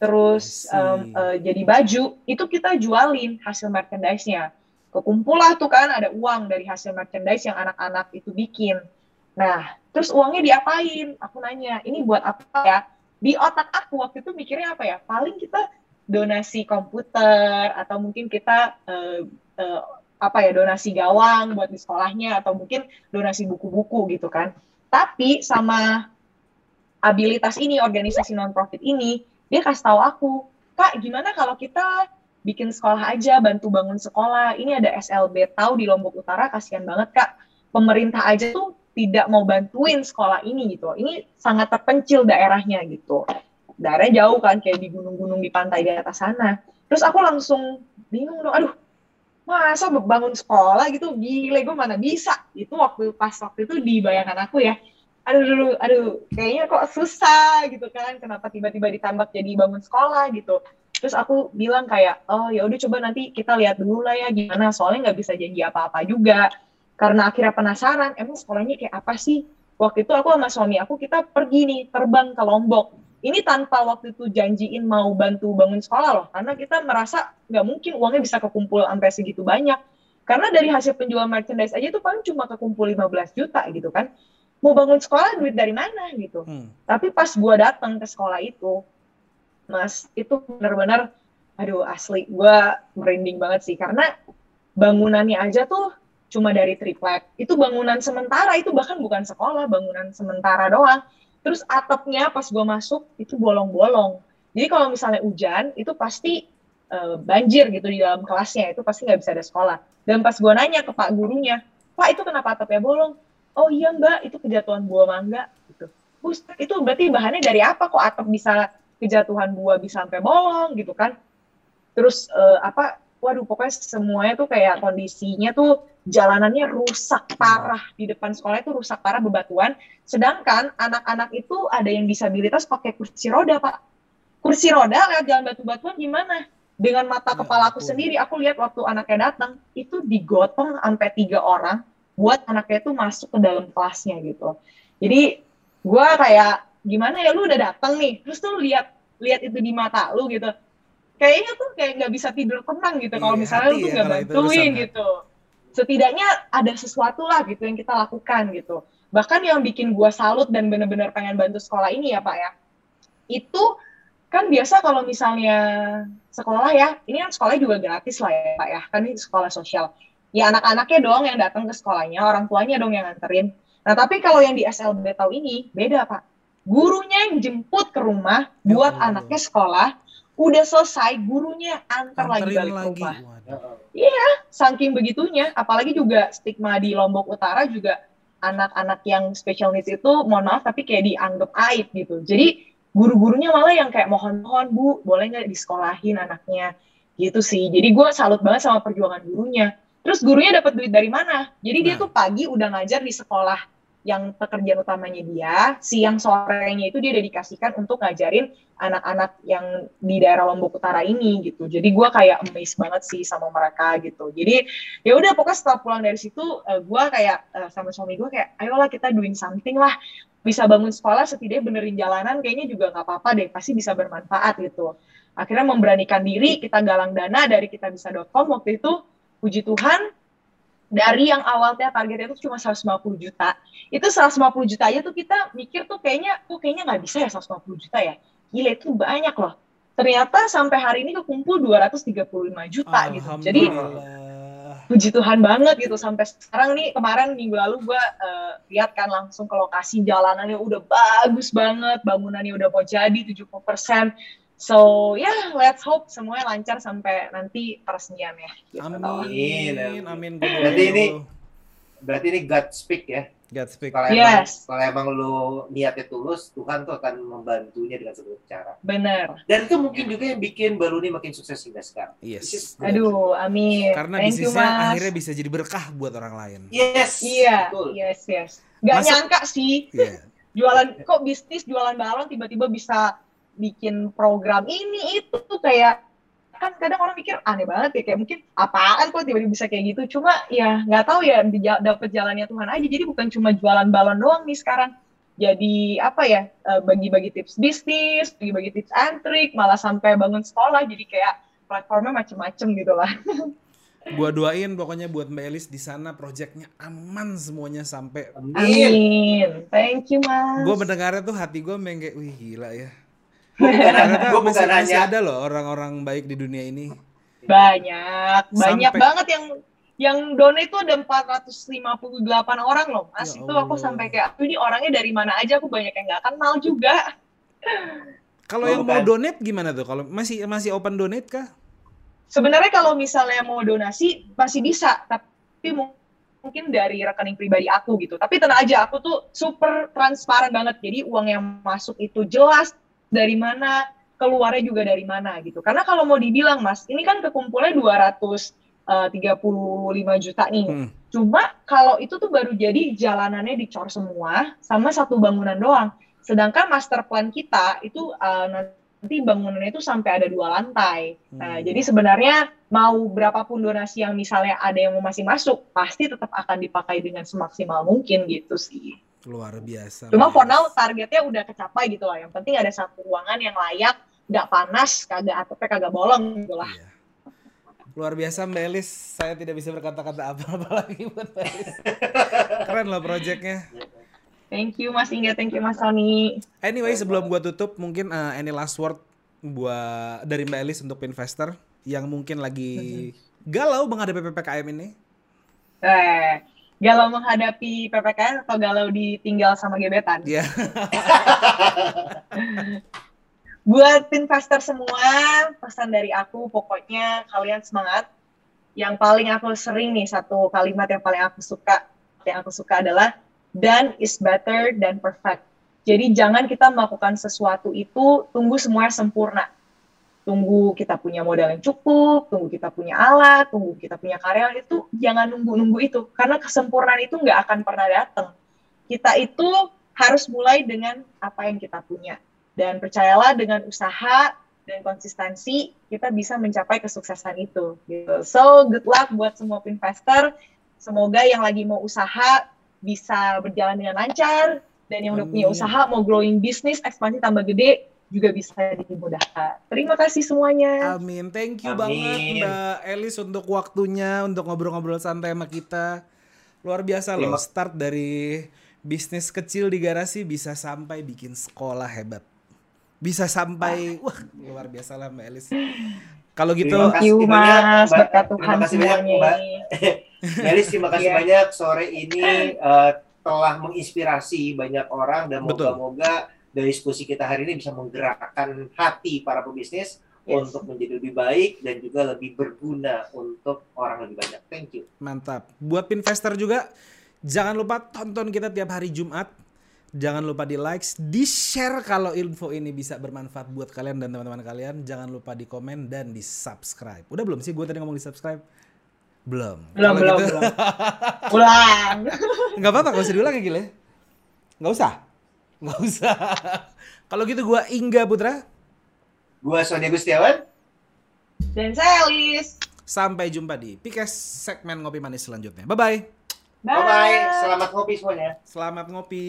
[0.00, 4.56] terus um, uh, jadi baju itu kita jualin hasil merchandise-nya
[4.90, 8.82] kekumpul lah tuh kan ada uang dari hasil merchandise yang anak-anak itu bikin.
[9.38, 11.14] Nah, terus uangnya diapain?
[11.22, 12.78] Aku nanya, ini buat apa ya?
[13.22, 14.98] Di otak aku waktu itu mikirnya apa ya?
[14.98, 15.70] Paling kita
[16.10, 19.22] donasi komputer atau mungkin kita uh,
[19.62, 19.82] uh,
[20.20, 22.84] apa ya donasi gawang buat di sekolahnya atau mungkin
[23.14, 24.52] donasi buku-buku gitu kan.
[24.90, 26.10] Tapi sama
[26.98, 30.30] abilitas ini organisasi non profit ini dia kasih tahu aku,
[30.78, 32.06] "Kak, gimana kalau kita
[32.40, 34.56] bikin sekolah aja, bantu bangun sekolah.
[34.56, 37.30] Ini ada SLB tahu di Lombok Utara, kasihan banget kak.
[37.70, 40.92] Pemerintah aja tuh tidak mau bantuin sekolah ini gitu.
[40.96, 43.28] Ini sangat terpencil daerahnya gitu.
[43.80, 46.58] Daerahnya jauh kan, kayak di gunung-gunung di pantai di atas sana.
[46.90, 48.72] Terus aku langsung bingung dong, aduh
[49.46, 54.46] masa bangun sekolah gitu gile gue mana bisa itu waktu pas waktu itu di bayangan
[54.46, 54.78] aku ya
[55.30, 60.58] aduh aduh aduh kayaknya kok susah gitu kan kenapa tiba-tiba ditambah jadi bangun sekolah gitu.
[60.98, 64.74] Terus aku bilang kayak oh ya udah coba nanti kita lihat dulu lah ya gimana.
[64.74, 66.50] Soalnya nggak bisa janji apa-apa juga.
[66.98, 69.46] Karena akhirnya penasaran emang sekolahnya kayak apa sih?
[69.80, 72.98] Waktu itu aku sama suami aku kita pergi nih terbang ke Lombok.
[73.20, 77.92] Ini tanpa waktu itu janjiin mau bantu bangun sekolah loh karena kita merasa nggak mungkin
[78.00, 79.78] uangnya bisa kekumpul sampai segitu banyak.
[80.26, 84.12] Karena dari hasil penjual merchandise aja itu paling cuma kekumpul 15 juta gitu kan
[84.60, 86.44] mau bangun sekolah duit dari mana gitu.
[86.44, 86.68] Hmm.
[86.84, 88.84] tapi pas gua datang ke sekolah itu
[89.70, 91.14] Mas itu benar-benar
[91.54, 92.56] aduh asli gue
[92.98, 93.76] merinding banget sih.
[93.78, 94.10] Karena
[94.74, 95.94] bangunannya aja tuh
[96.26, 97.30] cuma dari triplek.
[97.38, 101.06] Itu bangunan sementara itu bahkan bukan sekolah bangunan sementara doang.
[101.40, 104.20] Terus atapnya pas gue masuk itu bolong-bolong.
[104.52, 106.44] Jadi kalau misalnya hujan itu pasti
[106.90, 108.74] uh, banjir gitu di dalam kelasnya.
[108.74, 109.78] Itu pasti nggak bisa ada sekolah.
[110.04, 111.62] Dan pas gue nanya ke pak gurunya
[111.94, 113.12] pak itu kenapa atapnya bolong
[113.56, 115.86] oh iya mbak itu kejatuhan buah mangga gitu.
[116.20, 118.68] Bus, itu berarti bahannya dari apa kok atap bisa
[119.00, 121.16] kejatuhan buah bisa sampai bolong gitu kan?
[121.96, 128.32] Terus uh, apa waduh pokoknya semuanya tuh kayak kondisinya tuh jalanannya rusak parah di depan
[128.32, 129.76] sekolah itu rusak parah bebatuan.
[130.04, 133.80] Sedangkan anak-anak itu ada yang disabilitas pakai kursi roda pak.
[134.40, 136.48] Kursi roda lewat jalan batu-batuan gimana?
[136.80, 141.44] Dengan mata ya kepala aku sendiri aku lihat waktu anaknya datang itu digotong sampai tiga
[141.44, 141.84] orang
[142.20, 144.60] buat anaknya itu masuk ke dalam kelasnya gitu.
[145.00, 145.40] Jadi
[145.80, 150.12] gue kayak gimana ya lu udah datang nih terus tuh lihat lihat itu di mata
[150.12, 150.52] lu gitu.
[151.16, 154.04] Kayaknya tuh kayak nggak bisa tidur tenang gitu kalau iya, misalnya lu tuh ya nggak
[154.04, 155.08] ya, bantuin gitu.
[155.70, 158.84] Setidaknya ada sesuatu lah gitu yang kita lakukan gitu.
[159.08, 162.50] Bahkan yang bikin gua salut dan bener-bener pengen bantu sekolah ini ya pak ya
[163.30, 163.64] itu
[164.30, 165.56] kan biasa kalau misalnya
[166.34, 168.80] sekolah ya ini kan sekolah juga gratis lah ya pak ya.
[168.90, 169.94] Kan ini sekolah sosial
[170.30, 173.50] ya anak-anaknya dong yang datang ke sekolahnya orang tuanya dong yang nganterin.
[173.82, 176.22] Nah tapi kalau yang di SLB tahu ini beda pak.
[176.68, 179.06] Gurunya yang jemput ke rumah buat oh.
[179.10, 179.88] anaknya sekolah
[180.40, 182.86] udah selesai gurunya antar lagi balik lagi.
[182.96, 183.14] rumah.
[183.92, 185.50] Iya saking begitunya.
[185.56, 188.00] Apalagi juga stigma di Lombok Utara juga
[188.40, 192.22] anak-anak yang special needs itu mohon maaf tapi kayak dianggap aib gitu.
[192.24, 196.76] Jadi guru-gurunya malah yang kayak mohon-mohon bu boleh nggak disekolahin anaknya?
[197.20, 197.68] Gitu sih.
[197.68, 201.84] Jadi gue salut banget sama perjuangan gurunya terus gurunya dapat duit dari mana jadi nah.
[201.86, 207.12] dia tuh pagi udah ngajar di sekolah yang pekerjaan utamanya dia, siang sorenya itu dia
[207.12, 208.48] dedikasikan untuk ngajarin
[208.80, 211.68] anak-anak yang di daerah Lombok Utara ini gitu.
[211.68, 214.32] Jadi gue kayak amazed banget sih sama mereka gitu.
[214.32, 214.64] Jadi
[215.04, 218.28] ya udah pokoknya setelah pulang dari situ uh, eh, gue kayak uh, sama suami gue
[218.32, 219.92] kayak ayolah kita doing something lah.
[220.40, 224.96] Bisa bangun sekolah setidaknya benerin jalanan kayaknya juga nggak apa-apa deh, pasti bisa bermanfaat gitu.
[225.36, 229.04] Akhirnya memberanikan diri, kita galang dana dari kita bisa.com waktu itu
[229.40, 230.12] puji Tuhan
[230.90, 232.82] dari yang awalnya targetnya itu cuma 150
[233.16, 233.54] juta.
[233.88, 237.62] Itu 150 juta aja tuh kita mikir tuh kayaknya tuh kayaknya nggak bisa ya 150
[237.78, 238.14] juta ya?
[238.50, 239.54] Gila itu banyak loh.
[239.94, 242.26] Ternyata sampai hari ini kekumpul 235
[242.74, 243.28] juta gitu.
[243.38, 243.62] Jadi
[244.90, 245.94] puji Tuhan banget gitu.
[245.94, 250.82] Sampai sekarang nih kemarin minggu lalu gue uh, lihat kan langsung ke lokasi jalanannya udah
[250.82, 253.46] bagus banget bangunannya udah mau jadi 70%
[254.60, 254.76] so
[255.16, 258.84] ya yeah, let's hope semuanya lancar sampai nanti peresmian ya gitu.
[258.84, 261.06] amin amin amin berarti ini
[262.04, 263.90] berarti ini God speak ya God speak.
[263.90, 264.62] Kalau yes.
[264.62, 265.34] emang, kalau emang lu
[265.74, 268.72] niatnya tulus, Tuhan tuh akan membantunya dengan segala cara.
[268.78, 269.42] Benar.
[269.50, 272.14] Dan itu mungkin juga yang bikin Baluni makin sukses hingga sekarang.
[272.22, 272.78] Yes.
[272.78, 273.90] Aduh, amin.
[273.90, 276.60] Karena Thank bisnisnya you, akhirnya bisa jadi berkah buat orang lain.
[276.70, 277.26] Yes.
[277.26, 277.74] Iya.
[277.74, 277.88] Betul.
[277.98, 278.50] Yes, yes.
[278.86, 279.90] Gak Masa, nyangka sih.
[279.90, 280.30] Yeah.
[280.50, 283.14] jualan kok bisnis jualan balon tiba-tiba bisa
[283.58, 286.06] bikin program ini itu tuh kayak
[286.60, 290.20] kan kadang orang mikir aneh banget ya kayak mungkin apaan kok tiba-tiba bisa kayak gitu.
[290.20, 291.40] Cuma ya nggak tahu ya
[291.80, 292.86] dapet jalannya Tuhan aja.
[292.86, 294.92] Jadi bukan cuma jualan balon doang nih sekarang.
[295.40, 300.84] Jadi apa ya eh, bagi-bagi tips bisnis bagi-bagi tips and trick malah sampai bangun sekolah
[300.84, 301.34] jadi kayak
[301.64, 303.08] platformnya macem-macem gitu lah.
[304.16, 308.56] Gua doain pokoknya buat Mbak Elis di sana proyeknya aman semuanya sampai amin.
[308.56, 310.64] amin thank you mas.
[310.68, 312.92] Gua mendengarnya tuh hati gua kayak wih gila ya
[313.60, 316.88] gue bukan masih, masih ada loh orang-orang baik di dunia ini.
[317.44, 319.00] Banyak, banyak sampai...
[319.00, 319.44] banget yang
[320.00, 322.24] yang donate itu ada 458
[322.56, 323.36] orang loh mas.
[323.36, 325.60] Ya itu aku sampai kayak ini orangnya dari mana aja?
[325.60, 327.20] Aku banyak yang nggak kenal juga.
[328.48, 329.84] Kalau oh, yang mau donate gimana tuh?
[329.84, 331.52] Kalau masih masih open donate kah?
[332.32, 335.04] Sebenarnya kalau misalnya mau donasi masih bisa.
[335.04, 335.76] Tapi
[336.40, 338.16] mungkin dari rekening pribadi aku gitu.
[338.16, 340.80] Tapi tenang aja aku tuh super transparan banget.
[340.80, 342.72] Jadi uang yang masuk itu jelas
[343.10, 345.60] dari mana, keluarnya juga dari mana gitu.
[345.60, 350.66] Karena kalau mau dibilang Mas, ini kan kekumpulnya 235 eh, juta nih.
[350.70, 350.88] Hmm.
[351.10, 355.90] Cuma kalau itu tuh baru jadi jalanannya dicor semua sama satu bangunan doang.
[356.22, 358.46] Sedangkan master plan kita itu uh,
[359.00, 361.18] nanti bangunannya itu sampai ada dua lantai.
[361.34, 361.66] Nah, hmm.
[361.66, 362.36] jadi sebenarnya
[362.70, 367.26] mau berapapun donasi yang misalnya ada yang mau masih masuk, pasti tetap akan dipakai dengan
[367.26, 369.00] semaksimal mungkin gitu sih.
[369.28, 370.08] Luar biasa.
[370.08, 372.24] Cuma for now targetnya udah kecapai gitu lah.
[372.24, 373.96] Yang penting ada satu ruangan yang layak,
[374.30, 376.72] nggak panas, kagak atapnya kagak bolong gitu lah.
[376.72, 376.88] Iya.
[377.98, 381.74] Luar biasa Mbak Elis, saya tidak bisa berkata-kata apa-apa lagi buat Mbak Elis.
[382.64, 383.66] Keren loh projectnya.
[384.50, 386.42] Thank you Mas Inga, thank you Mas Sony.
[386.58, 388.98] Anyway, sebelum gua tutup, mungkin uh, any last word
[389.44, 391.54] buat dari Mbak Elis untuk investor
[391.84, 393.12] yang mungkin lagi
[393.44, 394.88] galau menghadapi PPKM ini.
[395.80, 396.32] Eh,
[396.80, 400.24] galau menghadapi PPKM atau galau ditinggal sama gebetan?
[400.24, 400.42] Iya.
[400.42, 400.48] Yeah.
[403.70, 405.12] Buat investor semua,
[405.60, 408.08] pesan dari aku pokoknya kalian semangat.
[408.72, 411.84] Yang paling aku sering nih satu kalimat yang paling aku suka,
[412.24, 413.12] yang aku suka adalah
[413.52, 415.44] done is better than perfect.
[415.84, 419.44] Jadi jangan kita melakukan sesuatu itu tunggu semuanya sempurna
[420.24, 424.86] tunggu kita punya modal yang cukup, tunggu kita punya alat, tunggu kita punya karyawan itu
[424.92, 428.28] jangan nunggu-nunggu itu karena kesempurnaan itu nggak akan pernah datang.
[428.86, 429.48] Kita itu
[429.96, 432.20] harus mulai dengan apa yang kita punya
[432.56, 434.36] dan percayalah dengan usaha
[434.68, 437.80] dan konsistensi kita bisa mencapai kesuksesan itu.
[437.88, 438.22] Gitu.
[438.22, 440.36] So good luck buat semua investor.
[440.80, 442.48] Semoga yang lagi mau usaha
[442.80, 447.90] bisa berjalan dengan lancar dan yang udah punya usaha mau growing bisnis ekspansi tambah gede
[448.10, 449.70] juga bisa dimudahkan.
[449.70, 450.98] Terima kasih semuanya.
[450.98, 451.30] Amin.
[451.30, 451.80] Thank you Amin.
[451.80, 456.02] banget Mbak Elis untuk waktunya untuk ngobrol-ngobrol santai sama kita.
[456.66, 457.38] Luar biasa Terima.
[457.38, 457.40] loh.
[457.40, 458.44] Start dari
[458.82, 462.26] bisnis kecil di garasi bisa sampai bikin sekolah hebat.
[462.98, 465.46] Bisa sampai wah luar biasa lah Mbak Elis.
[466.34, 469.36] Kalau gitu Thank you Mas, berkat Tuhan terima kasih banyak Mbak.
[470.50, 471.16] Elis terima kasih yeah.
[471.22, 472.90] banyak sore ini uh,
[473.22, 479.42] telah menginspirasi banyak orang dan moga-moga dari diskusi kita hari ini bisa menggerakkan hati para
[479.46, 480.50] pebisnis yes.
[480.50, 484.40] untuk menjadi lebih baik dan juga lebih berguna untuk orang lebih banyak.
[484.50, 484.84] Thank you.
[484.98, 485.50] Mantap.
[485.62, 486.70] Buat investor juga
[487.22, 489.30] jangan lupa tonton kita tiap hari Jumat.
[489.90, 494.38] Jangan lupa di likes, di share kalau info ini bisa bermanfaat buat kalian dan teman-teman
[494.38, 494.86] kalian.
[494.86, 497.02] Jangan lupa di komen dan di subscribe.
[497.10, 498.38] Udah belum sih gue tadi ngomong di subscribe?
[499.26, 499.58] Belum.
[499.74, 500.38] Belum, belum, gitu...
[500.38, 500.42] belum.
[501.34, 501.98] Ulang.
[502.62, 503.62] Gak apa-apa, gak usah diulang ya Gile.
[504.62, 505.09] Gak usah.
[505.60, 506.16] Nggak usah.
[507.06, 508.48] Kalau gitu gue Ingga Putra.
[509.44, 510.44] Gue Sonia Gustiawan.
[511.52, 512.56] Dan saya Alice.
[512.84, 514.10] Sampai jumpa di Pikes
[514.44, 515.68] segmen Ngopi Manis selanjutnya.
[515.68, 515.98] Bye-bye.
[516.64, 517.16] Bye-bye.
[517.44, 518.30] Selamat ngopi semuanya.
[518.44, 519.28] Selamat ngopi.